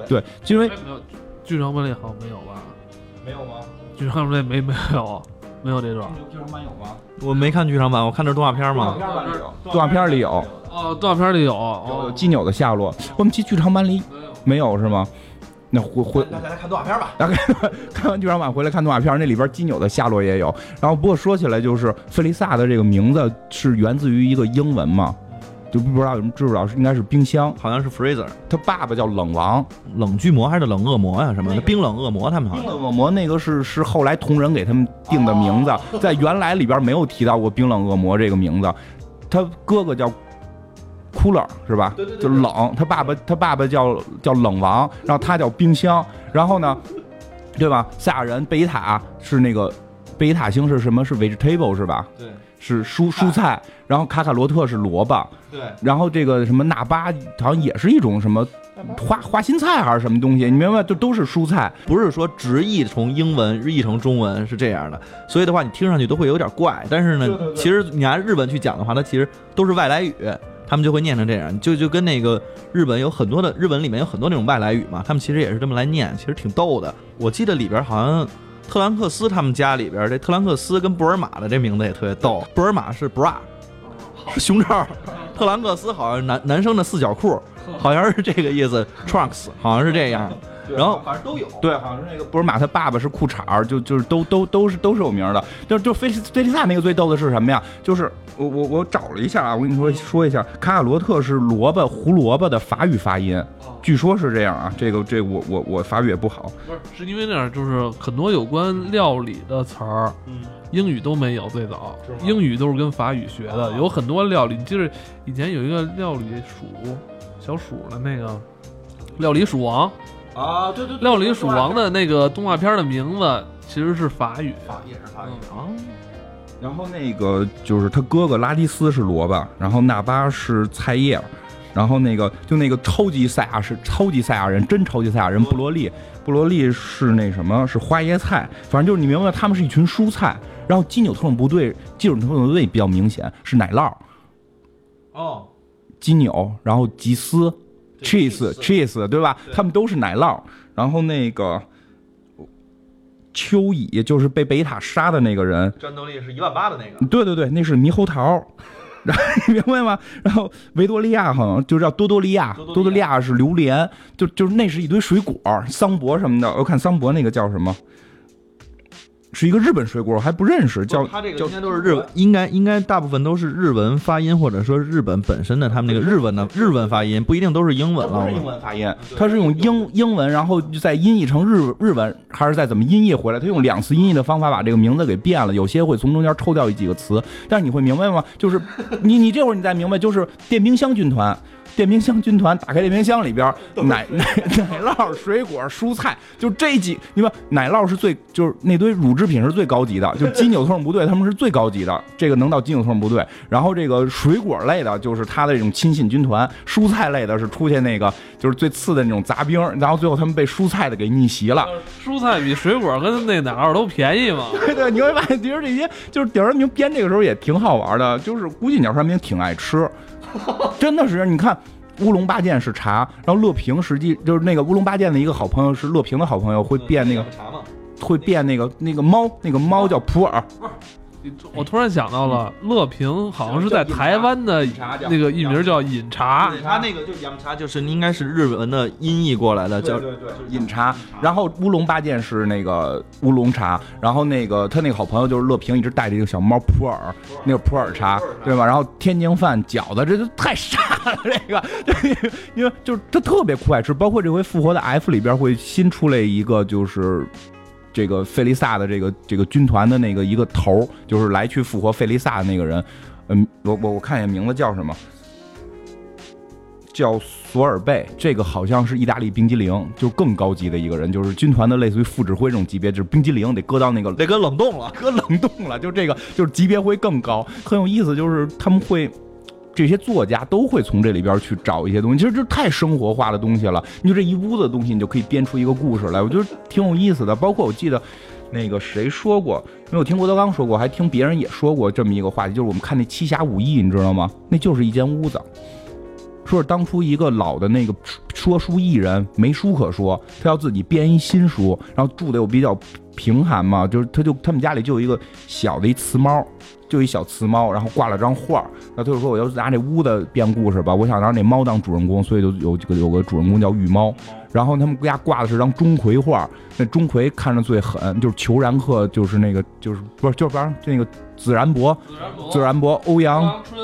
[0.08, 0.70] 对，因为
[1.44, 2.62] 剧场版里好像没有吧？
[3.26, 3.66] 没有吗？
[3.96, 5.22] 剧场版里没没有。
[5.64, 6.96] 没有这段，剧场版有吗？
[7.22, 8.96] 我没看剧场版，我看的是动画片嘛。
[8.98, 10.30] 动画片里有，动画片里有。
[10.70, 12.94] 哦，动画片里有，哦基纽的下落。
[13.18, 14.02] 我们去剧场版里
[14.44, 15.06] 没有是吗？
[15.70, 17.10] 那回回大家来看动画片吧。
[17.18, 17.36] 大概
[17.94, 20.54] 看完剧场版回来看动画片，那里边基纽的下落也有。
[20.80, 25.14] 然后不过说起来，就是费利萨的这个名字是源自于一个英文嘛。
[25.72, 29.66] 就不知道有什么知不知道是应该是冰箱，好像是 freezer，他爸爸叫冷王，
[29.96, 31.34] 冷巨魔还是冷恶魔呀？
[31.34, 32.66] 什么的冰冷恶魔他们好像。
[32.66, 38.74] 冰冷恶魔那个是是后来同人给他们定的名字，在原来里边没有提到过冰冷恶魔这个名字。
[39.30, 40.10] 他哥哥叫
[41.14, 41.94] cooler 是吧？
[41.98, 42.74] 对对对，就冷。
[42.76, 46.06] 他爸爸他爸爸叫叫冷王，然后他叫冰箱。
[46.32, 46.78] 然后呢，
[47.58, 47.86] 对吧？
[47.98, 49.72] 赛亚人贝塔是那个
[50.18, 51.04] 贝塔星是什么？
[51.04, 52.08] 是 vegetable 是吧？
[52.18, 52.28] 对。
[52.68, 57.06] 是蔬蔬菜，然后卡卡罗特是萝卜，对，然后这个什么纳巴
[57.40, 58.46] 好像也是一种什么
[59.00, 60.84] 花花心菜还是什么东西，你明白？
[60.84, 65.00] 就都是蔬菜，不是说直译从英文译成中文是这样的，
[65.30, 66.86] 所以的话你听上去都会有点怪。
[66.90, 70.14] 但是呢，其实你按日文去讲的话，它其实都是外来语，
[70.68, 72.42] 他们就会念成这样，就就跟那个
[72.74, 76.94] 日本有很多的日本里面有很多那种外来语嘛，他们其实也是这么来念，其实挺逗的。
[77.18, 78.28] 我记得里边好像。
[78.68, 82.44] 特兰克斯他们家里边，这特兰克斯跟布尔玛的这名字也特别逗。
[82.54, 83.34] 布尔玛是 bra，
[84.38, 84.86] 胸罩；
[85.36, 87.42] 特兰克斯好像男男生的四角裤，
[87.80, 88.86] 好像是这个意思。
[89.08, 90.32] trunks 好像是这样。
[90.76, 95.42] 然后反正都有，对，好像是那个布尔玛他爸爸是裤衩就就是都都都是都是有名的。
[95.66, 97.64] 就就菲菲利萨那个最逗的是什么呀？
[97.82, 103.44] 就是我我我找了一下啊，我跟你说说一下，卡卡罗特是萝卜胡萝卜的法语发音。
[103.82, 114.92] 据说是这样啊，这个这我我我法语也不好，不是是因为那样，就是很多有关料理的词儿，嗯，英语都没有，最早英语都是跟法语学的，有很多料理，就是
[115.26, 116.98] 以前有一个料理鼠
[117.40, 118.40] 小鼠的那个
[119.20, 119.90] 料理鼠王
[120.34, 125.64] 啊，对对，料理鼠王的那个动画片的名字其实是法语，法也是法语啊。
[126.60, 131.20] 然后那个就是他哥哥拉蒂斯是萝卜，然后纳巴是菜叶。
[131.74, 135.92] 然后那个就那个超级赛亚是超级赛亚人，真超级赛亚人布罗利，
[136.26, 140.36] 布罗利是那什么是花椰菜，反正就是你明白，他们是一群蔬菜。
[140.68, 143.94] 然后基纽特种部队，基纽特种部队比较明显是奶酪，
[145.12, 145.48] 哦，
[146.00, 147.54] 基纽，然后吉斯
[148.02, 149.38] ，cheese cheese 对吧？
[149.54, 150.42] 他们都是奶酪。
[150.74, 151.62] 然后那个
[153.38, 158.44] 秋乙就是被贝塔杀的那个人，战斗力是一万八的那个，对对对，那是猕猴桃。
[159.06, 159.98] 然后你明白吗？
[160.24, 166.52] 然后维多利亚好像就叫多多利亚，多多利亚是榴莲，就就是那是一堆水果，桑博什么的。
[166.56, 167.74] 我看桑博那个叫什么，
[169.40, 178.34] 是一个日本水果，我还不认识，叫叫它这个应该都是日文，应该应该大部分都是日文发音，或者说日本本身的他们那个日文的日文发音，不一定都是英文了不是。
[178.34, 183.40] 英文发音，它是用英英文，然后再音译成日日文，还是再怎么音译回来？
[183.40, 188.24] 它用两次音译的方法把这个名字给变了，有些会从中间抽掉几个词，但是你会明白吗？
[188.40, 188.60] 就是
[189.04, 191.38] 你你这会儿你再明白，就是电冰箱军团。
[191.78, 194.26] 电冰箱军团打开电冰箱里边，奶奶
[194.58, 203.24] 奶酪、水果、蔬菜，就这几，你看奶酪是最，就是那堆乳制品是最高级的，就金纽特部队他们是最高级的，这个能到金纽特部队。
[203.48, 211.64] 然后这个水果类的，就是他的这种亲信军团；蔬菜类的是出现那个就是最次的那种杂兵，然后最后他们被蔬菜的给逆袭了。
[212.04, 214.48] 蔬菜比水果跟那奶酪都便宜嘛。
[214.66, 219.88] 对对，你会发现，其实这些就是屌人明编这个时候也挺好玩的，就是估计鸟山明挺爱吃，
[220.80, 221.58] 真的是你看。
[222.02, 227.26] 乌龙八剑是茶，然后乐平实际就是那个乌龙八剑的一个好朋友是乐平的好朋友，会变那个
[228.00, 230.44] 会变那个那个猫，那个猫叫普洱，
[231.54, 234.66] 我突然想到了，乐平好像是在台湾的
[235.10, 240.96] 那个艺名叫饮茶，他那个就饮茶，就是应该是日文的音译过来的，叫对对饮茶。
[241.22, 246.98] 然后乌龙八件是那个乌龙茶，然后那个他那个好朋友就是乐平，一直带着一个小猫普洱，
[247.44, 248.66] 那个普洱茶，对吧？
[248.66, 257.28] 然后天津饭饺子，这就太傻了，这个，对，因为就是他特别酷爱吃，包括这回复活的 F 里边会新出来一个就是。
[257.98, 262.84] 这个费利萨的这个这个军团的那个一个头儿，就是来去复活费利萨的那个人，
[263.30, 264.96] 嗯，我我我看一下名字叫什么，
[266.94, 279.10] 叫索尔贝，这个好像是意大利冰激凌，就更高级的一个人，就是军团的类似于副指挥这种级别，就是冰激凌得搁到那个得搁冷冻了， 搁冷冻了，就这个就是级别会更高，很有意思，就是他们会。
[279.78, 283.84] 这些作家都会从这里边去找一些东西，其实这太生活化的东西了。
[284.02, 287.36] 你就这一屋子的东西，你就可以编出一个故事来，我觉得挺有意思的。
[287.36, 288.02] 包括我记得
[288.50, 294.28] 那个谁说过，因为我听郭德纲说过，还听别人也说过这么一个话题，就是我们看那《七侠五义》，你知道吗？
[294.50, 295.40] 那就是一间屋子。
[296.44, 297.94] 说是当初一个老的那个
[298.34, 302.76] 说书艺人没书可说，他要自己编一新书，然后住的又比较
[303.16, 306.44] 贫寒嘛，就是他就他们家里就有一个小的一瓷猫。
[306.88, 308.66] 就一小雌猫，然后挂了张画
[308.96, 314.14] 那他就说我要拿这屋子编故事吧，我想让那猫当主人公，所以就有个有个主人公叫玉猫。
[314.52, 321.96] 然后他们家挂的是张钟馗画，那钟馗看着最狠，就是裘然客，就是那个就是不是就是不是那个自然博，
[322.50, 323.80] 自然博欧阳春。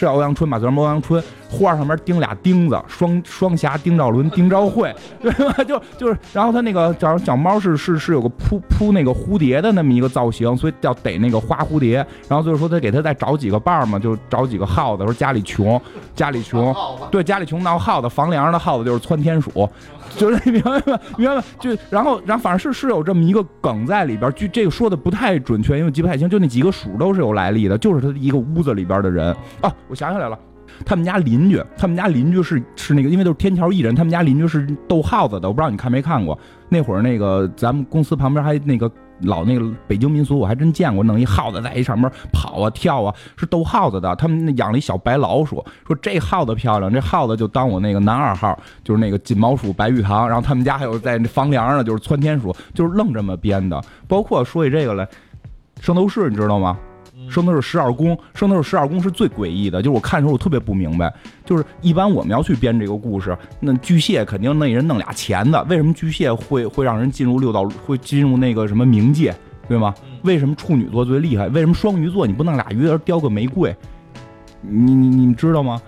[0.00, 0.58] 是欧阳春吧？
[0.58, 5.52] 就是欧阳春，画上面钉俩钉子，双双侠丁兆伦、丁兆会， 对吧？
[5.64, 12.04] 就就是，然后他那个小小猫是是是有个扑扑那个蝴蝶的那么一个造型，所以叫逮那个花蝴蝶。
[12.28, 15.04] 然后就是说他给他再找几个伴儿嘛，就找几个耗子。
[15.04, 15.80] 说家里穷，
[16.14, 16.74] 家里穷，
[17.10, 19.68] 对，家里穷闹耗子，房梁上的耗子就是窜天鼠。
[20.16, 20.98] 就是你明白吗？
[21.16, 21.44] 明白吗？
[21.58, 26.28] 就然后然后反正是是有这么一个梗在里边，就这个说的不太准确，因为记不太清。
[26.28, 29.72] 就那几个鼠都是有来历的，就是他一个屋子里边的人啊。
[29.88, 30.38] 我想起来了，
[30.84, 35.48] 他们家邻居，他们家邻居是是那个，因为都是天桥艺人，他们家邻居是逗耗子的。
[35.48, 36.38] 我不知道你看没看过，
[36.68, 38.90] 那会儿那个咱们公司旁边还那个。
[39.22, 44.14] 老那个北京民俗我还真见过，弄一耗子在一上面跑啊跳啊，是逗耗子的。
[44.16, 50.28] 他们养了一小白老鼠，说这耗子漂亮，这耗子就当我那个男二号，就是那个金毛鼠白玉堂。
[50.28, 53.80] 然后他们家还有在房梁上就是窜天鼠，就是愣这么编的。
[54.08, 55.08] 包括说起这个来，
[55.80, 56.78] 圣斗士你知道吗？
[57.30, 59.80] 圣斗士十二宫，圣斗士十二宫是最诡异的。
[59.80, 61.12] 就是我看的时候我特别不明白，
[61.44, 69.34] 就是一般我们要去编这个故事，那巨蟹肯定那人弄俩钳子，为什么巨蟹会会让人进入六道，会进入那个什么冥界，
[69.68, 69.94] 对吗？
[70.22, 71.48] 为什么处女座最厉害？
[71.48, 73.74] 为什么双鱼座你不弄俩鱼儿雕个玫瑰？
[74.60, 75.80] 你你你们知道吗？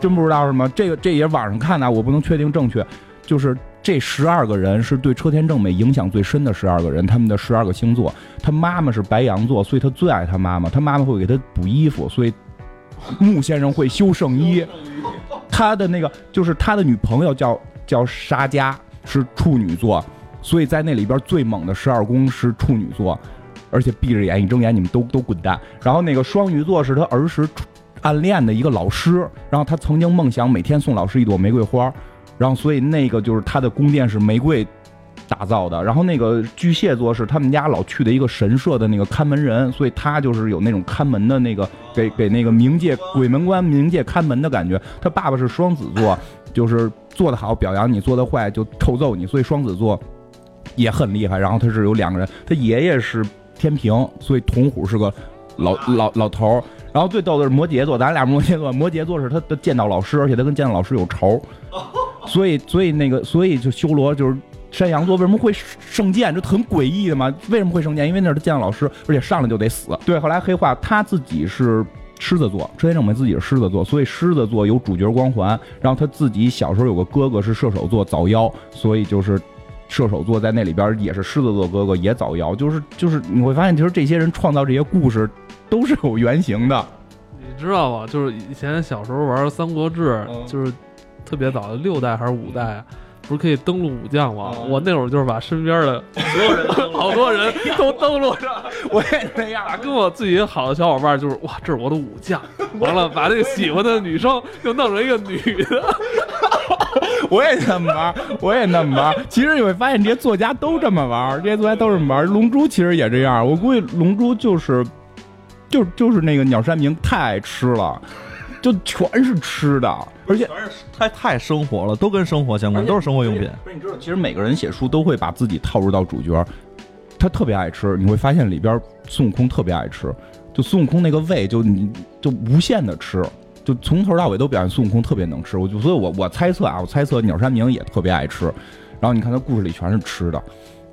[0.00, 0.70] 真不知道是吗？
[0.74, 2.84] 这个这也网上看的，我不能确定正确，
[3.22, 3.56] 就是。
[3.82, 8.12] 这十二个人是对车田正美影响最深的十二个人，他们的十二个星座。
[8.42, 10.68] 他妈妈是白羊座，所以他最爱他妈妈。
[10.68, 12.32] 他妈妈会给他补衣服，所以
[13.18, 14.64] 木先生会修圣衣。
[15.48, 20.04] 他的那个就是他的女朋友叫叫沙加，是处女座，
[20.42, 23.18] 所以在那里边最猛的十二宫是处女座，
[23.70, 25.58] 而且闭着眼一睁眼你们都都滚蛋。
[25.82, 27.48] 然后那个双鱼座是他儿时
[28.02, 31.90] 暗恋的一个老师，然后他曾经梦想每天送老师一朵玫瑰花。
[32.40, 34.66] 然后，所以那个就是他的宫殿是玫瑰
[35.28, 35.84] 打造的。
[35.84, 44.80] 然后那个巨蟹座是他们家老去的一个神社的那个看门人，所以他就是有那种看门的那个给给那个冥界鬼门关冥界看门的感觉。
[45.02, 46.18] 他爸爸是双子座，
[46.54, 50.00] 就是做得好表扬你，做得坏就臭揍你，所以双子座
[50.76, 51.38] 也很厉害。
[51.38, 53.22] 然后他是有两个人，他爷爷是
[53.54, 55.12] 天平，所以铜虎是个
[55.58, 56.64] 老老 老头儿。
[56.90, 61.38] 然后最逗的是摩羯座，咱俩摩羯座，摩羯座是他的剑道老师，而且他跟剑道老师有仇，
[62.26, 64.36] 所以所以那个所以就修罗就是
[64.70, 67.34] 山羊座为什么会圣剑，这很诡异的嘛？
[67.48, 68.06] 为什么会圣剑？
[68.06, 69.98] 因为那是他剑道老师，而且上来就得死。
[70.04, 71.84] 对，后来黑化他自己是。
[72.22, 75.58] 狮子座，车先生我们自己是狮子座，所以狮子座有主角光环。
[75.80, 79.40] 然后他自己小时候有个哥哥是射手座早夭，所以就是
[79.88, 82.54] 射手座在那里边也是狮子座哥哥也早夭。
[82.54, 85.26] 就是就是你会发现，其实这些人创造这些故事
[85.70, 86.86] 都是有原型的。
[87.38, 88.06] 你知道吗？
[88.06, 90.70] 就是以前小时候玩《三国志》，就是
[91.24, 92.84] 特别早的六代还是五代啊。
[93.28, 94.50] 不是可以登录武将吗？
[94.68, 98.50] 我那会儿就是把身边的所有人，好多人 都登录上。
[98.90, 102.40] 我也那样，跟我自己好的小伙伴就是哇，这是我的武将。
[102.80, 105.96] 完了，把这个喜欢的女生就弄成一个女的。
[107.30, 109.14] 我也那么玩，我也那么玩。
[109.28, 112.24] 其实你会发现，这些作家都这么玩，这些作家都这么玩。
[112.24, 113.46] 龙珠其实也这样。
[113.46, 114.84] 我估计龙珠就是，
[115.68, 118.00] 就就是那个鸟山明太爱吃了。
[118.60, 119.88] 就全是吃的，
[120.26, 120.48] 而且
[120.92, 123.48] 太太生活了，都跟生活相关，都是生活用品。
[123.64, 126.44] 不是你知道，其实每个人写书都会把自己套入到主角，
[127.18, 130.14] 他特别爱吃，你会发现里边孙悟空特别爱吃，
[130.52, 131.90] 就孙悟空那个胃就你
[132.20, 133.24] 就无限的吃，
[133.64, 135.56] 就从头到尾都表现孙悟空特别能吃。
[135.56, 138.44] 我就所以，我我猜测啊，我猜测鸟山明也特别爱吃。
[139.00, 140.42] 然后你看他故事里全是吃的，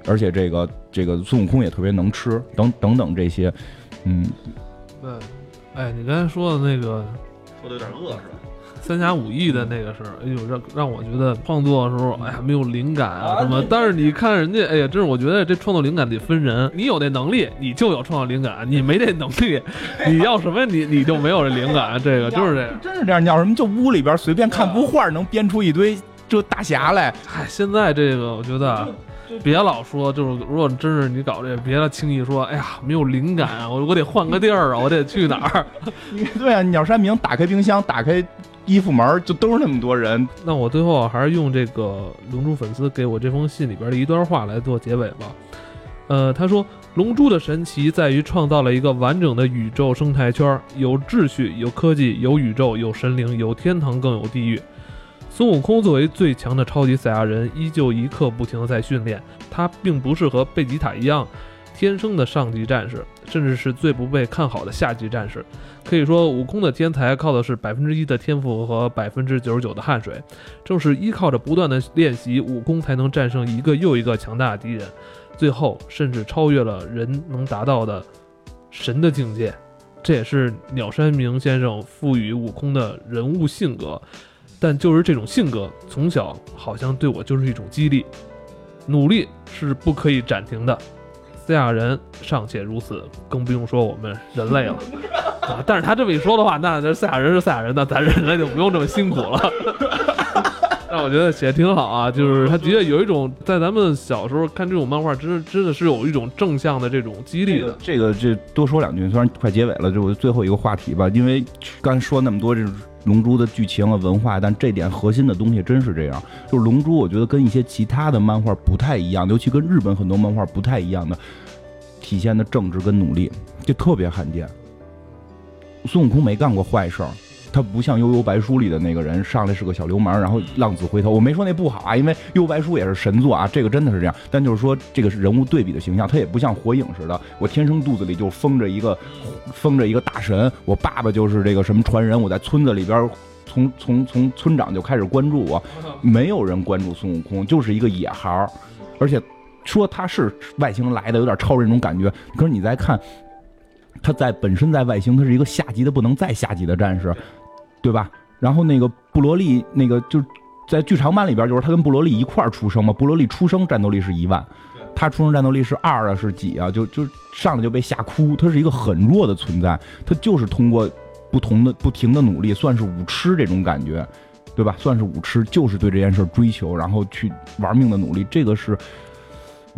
[0.08, 3.54] 而且这个这个孙悟空也特别能吃，等等等这些，
[4.06, 4.26] 嗯，
[5.02, 5.12] 对，
[5.76, 7.06] 哎，你刚才说的那个。
[7.68, 8.36] 说的有点饿是吧？
[8.80, 13.62] 三侠五义的那个是，哎呦，让让我觉得创作的时候，哎呀，没有灵感啊什么。
[13.70, 16.72] 但是你看人家，哎呀，真是我觉得这创作灵感得分人。
[16.74, 19.62] 你有那能力，你就有创造灵感；你没这能力，
[20.08, 22.02] 你要什么你你就没有这灵感。
[22.02, 23.22] 这个就是这，真是这样。
[23.22, 25.98] 你要什么，就屋里边随便看幅画，能编出一堆
[26.30, 27.14] 这大侠来。
[27.26, 28.88] 嗨，现在这个我觉得。
[29.44, 35.66] 别老说，就是如果真是你搞这，别了轻易说，哎呀，没有灵感啊，我我得换个地儿啊，我得去哪儿？
[36.40, 38.26] 对啊，鸟山明打开冰箱，打开
[38.66, 40.28] 衣服门，就都是那么多人。
[40.44, 45.28] 那我最后还是用这个龙珠粉丝给我这封信里边的一段话来做结尾吧。
[46.08, 46.66] 呃，他说，
[46.96, 54.62] 龙珠的神奇在于创造了一个完整的宇宙生态圈，有秩序，有科技，有宇宙，有神灵，有天堂，更有地狱。
[55.38, 59.22] 孙悟空作为最强的超级赛亚人，依旧一刻不停地在训练。
[59.52, 61.28] 他并不是和贝吉塔一样，
[61.76, 65.46] 天生的上级战士，甚至是最不被看好的下级战士。
[65.86, 70.20] 可以说，悟空的天才靠的是百分之一的天赋和百分之九十九的汗水。
[70.66, 74.88] 正是依靠着不断的练习，悟空才能战胜一个又一个强大的敌人，
[75.38, 78.04] 最后甚至超越了人能达到的
[78.72, 79.54] 神的境界。
[80.02, 84.02] 这也是鸟山明先生赋予悟空的人物性格。
[84.60, 88.06] 但就是这种性格，从小好像对我就是一种激励。
[88.90, 90.78] 努力是不可以暂停的，
[91.46, 94.78] 赛亚人尚且如此，更不用说我们人类了
[95.44, 95.62] 啊！
[95.66, 99.52] 但是他这么一说的话，那这赛亚人是赛亚人，那咱人类就不用这么辛苦了。
[100.90, 107.76] 但我觉得写的挺好啊，就是他的确有一种在咱们小时候看这种漫画，真真的是有一种正向的这种激励的。
[107.84, 111.44] 这个这多说两句，虽然快结尾了，就最后一个话题吧，因为
[111.82, 112.74] 刚才说那么多这种。
[113.08, 116.22] 龙珠的剧情啊，文化，但这点核心的东西真是这样。
[116.52, 121.18] 就是龙珠，我觉得跟一些其他的漫画不太一样，尤其跟日本很多漫画不太一样的，
[122.02, 123.32] 体现的政治跟努力，
[123.66, 124.48] 就特别罕见。
[125.86, 127.10] 孙悟空没干过坏事儿。
[127.58, 131.10] 他不像《悠悠白书》里的那个人，上来是个小流氓，然后浪子回头。
[131.10, 134.14] 我没说那不好啊，因为《悠白书》也是神作啊，这个真的是这样。
[134.30, 138.96] 但就是说，这个人物对比的形象，他也不像火影似的，我天生肚子里就封着一个
[139.52, 143.10] 封着一个大神，我爸爸就是这个什么传人，我在村子里边
[143.48, 145.64] 从从从村长就开始关注我，
[146.04, 148.48] 没有人关注孙悟空，就是一个野孩儿，
[149.00, 149.20] 而且
[149.66, 152.08] 说他是外星来的，有点超人那种感觉。
[152.36, 153.00] 可是你再看。
[154.04, 157.14] 他在本身在外星，他是一个下级的不能再下级的战士，
[157.82, 158.10] 对吧？
[158.40, 160.24] 然后那个布罗利，那个就
[160.68, 162.94] 在剧场版里边，就是他跟布罗利一块儿出生嘛。
[162.94, 164.46] 布罗利出生战斗力是一万，
[164.96, 166.70] 他出生战斗力是二啊，是几啊？
[166.70, 168.36] 就就上来就被吓哭。
[168.36, 170.90] 他是一个很弱的存在，他就是通过
[171.32, 174.08] 不同的不停的努力，算是武痴这种感觉，
[174.56, 174.76] 对吧？
[174.78, 178.26] 算是武痴，就是对这件事追求，然后去玩命的努力。
[178.30, 178.78] 这个是。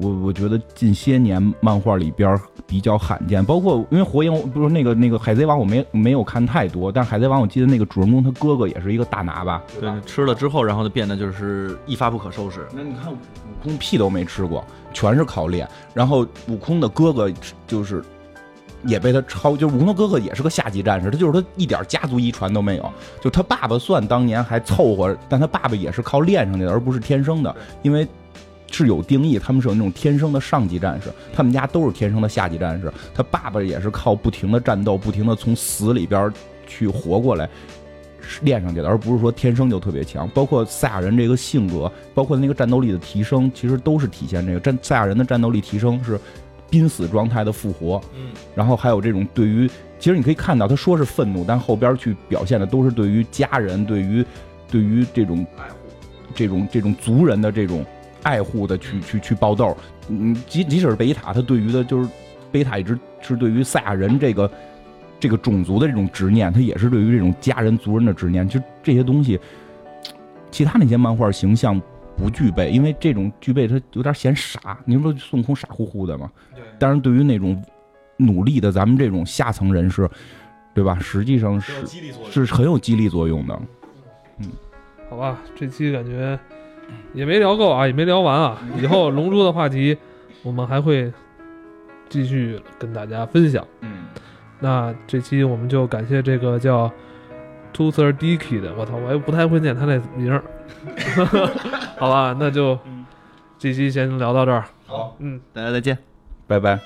[0.01, 9.61] 我我觉得近些年漫画里边比较罕见，包括因为火影不是那个那个海贼王，我没没有看太多，但是海贼王我记得那个主人公他哥哥也是一个大拿吧？
[9.79, 12.65] 对，吃了之后，然后就变得就是一发不可收拾。
[12.73, 13.17] 那你看悟
[13.61, 15.67] 空屁都没吃过，全是靠练。
[15.93, 17.29] 然后悟空的哥哥
[17.67, 18.01] 就是
[18.85, 22.89] 也被他超，就是悟空的哥哥也是个下级战士，他就是他一点家族遗传都没有。
[23.19, 28.07] 就他爸爸算当年还凑合，但他爸爸也是靠练上去的，而不是天生的，因为。
[28.71, 32.91] 是有定义，他们是有那种天生的上级战士，他们家都是天生的下级战士。
[33.13, 36.31] 他爸爸也是靠不停的战斗，不停的从死里边
[36.67, 37.49] 去活过来。
[38.43, 40.29] 练上去的，而不是说天生就特别强。
[40.29, 46.19] 包括赛亚人这个性格，包括那个战斗力的提升，其实都是体现这个战赛亚人的战斗力提升是
[46.69, 47.99] 濒死状态的复活。
[48.15, 49.67] 嗯，然后还有这种对于，
[49.97, 54.23] 其实你可以看到，他说是愤怒，但后边去表现的都是对于家人、对于
[54.69, 55.43] 对于这种
[56.35, 57.83] 这种这种族人的这种
[58.23, 59.75] 爱护的去去去爆豆。
[60.09, 62.09] 嗯，即即使是贝塔，他对于的就是
[62.51, 64.49] 贝塔一直是对于赛亚人这个。
[65.21, 68.47] 这个种族的这种执念，他也是对于这种家人族人的执念。
[68.47, 69.37] 就这些东西，
[70.49, 71.77] 其他那些漫画形象
[72.15, 74.79] 不具备，因为这种具备他有点显傻。
[74.85, 76.31] 您说孙悟空傻乎乎的嘛？
[76.55, 76.63] 对。
[76.79, 77.61] 但是对于那种
[78.15, 80.09] 努力的咱们这种下层人士，
[80.73, 80.97] 对吧？
[81.01, 81.85] 实际上是
[82.31, 83.61] 是很有激励作用的。
[84.37, 84.47] 嗯，
[85.09, 86.39] 好吧，这期感觉
[87.13, 88.57] 也没聊够啊，也没聊完啊。
[88.81, 89.97] 以后龙珠的话题，
[90.43, 91.11] 我们还会
[92.09, 93.65] 继续跟大家分享。
[93.81, 94.05] 嗯。
[94.59, 96.91] 那这期我们就感谢这个叫
[97.73, 100.43] Third Dicky 的，我操，我也不太会念他那名儿，
[101.97, 102.77] 好吧，那就
[103.57, 104.65] 这期先聊到这儿。
[104.85, 105.97] 好，嗯，大家再见，
[106.45, 106.77] 拜拜。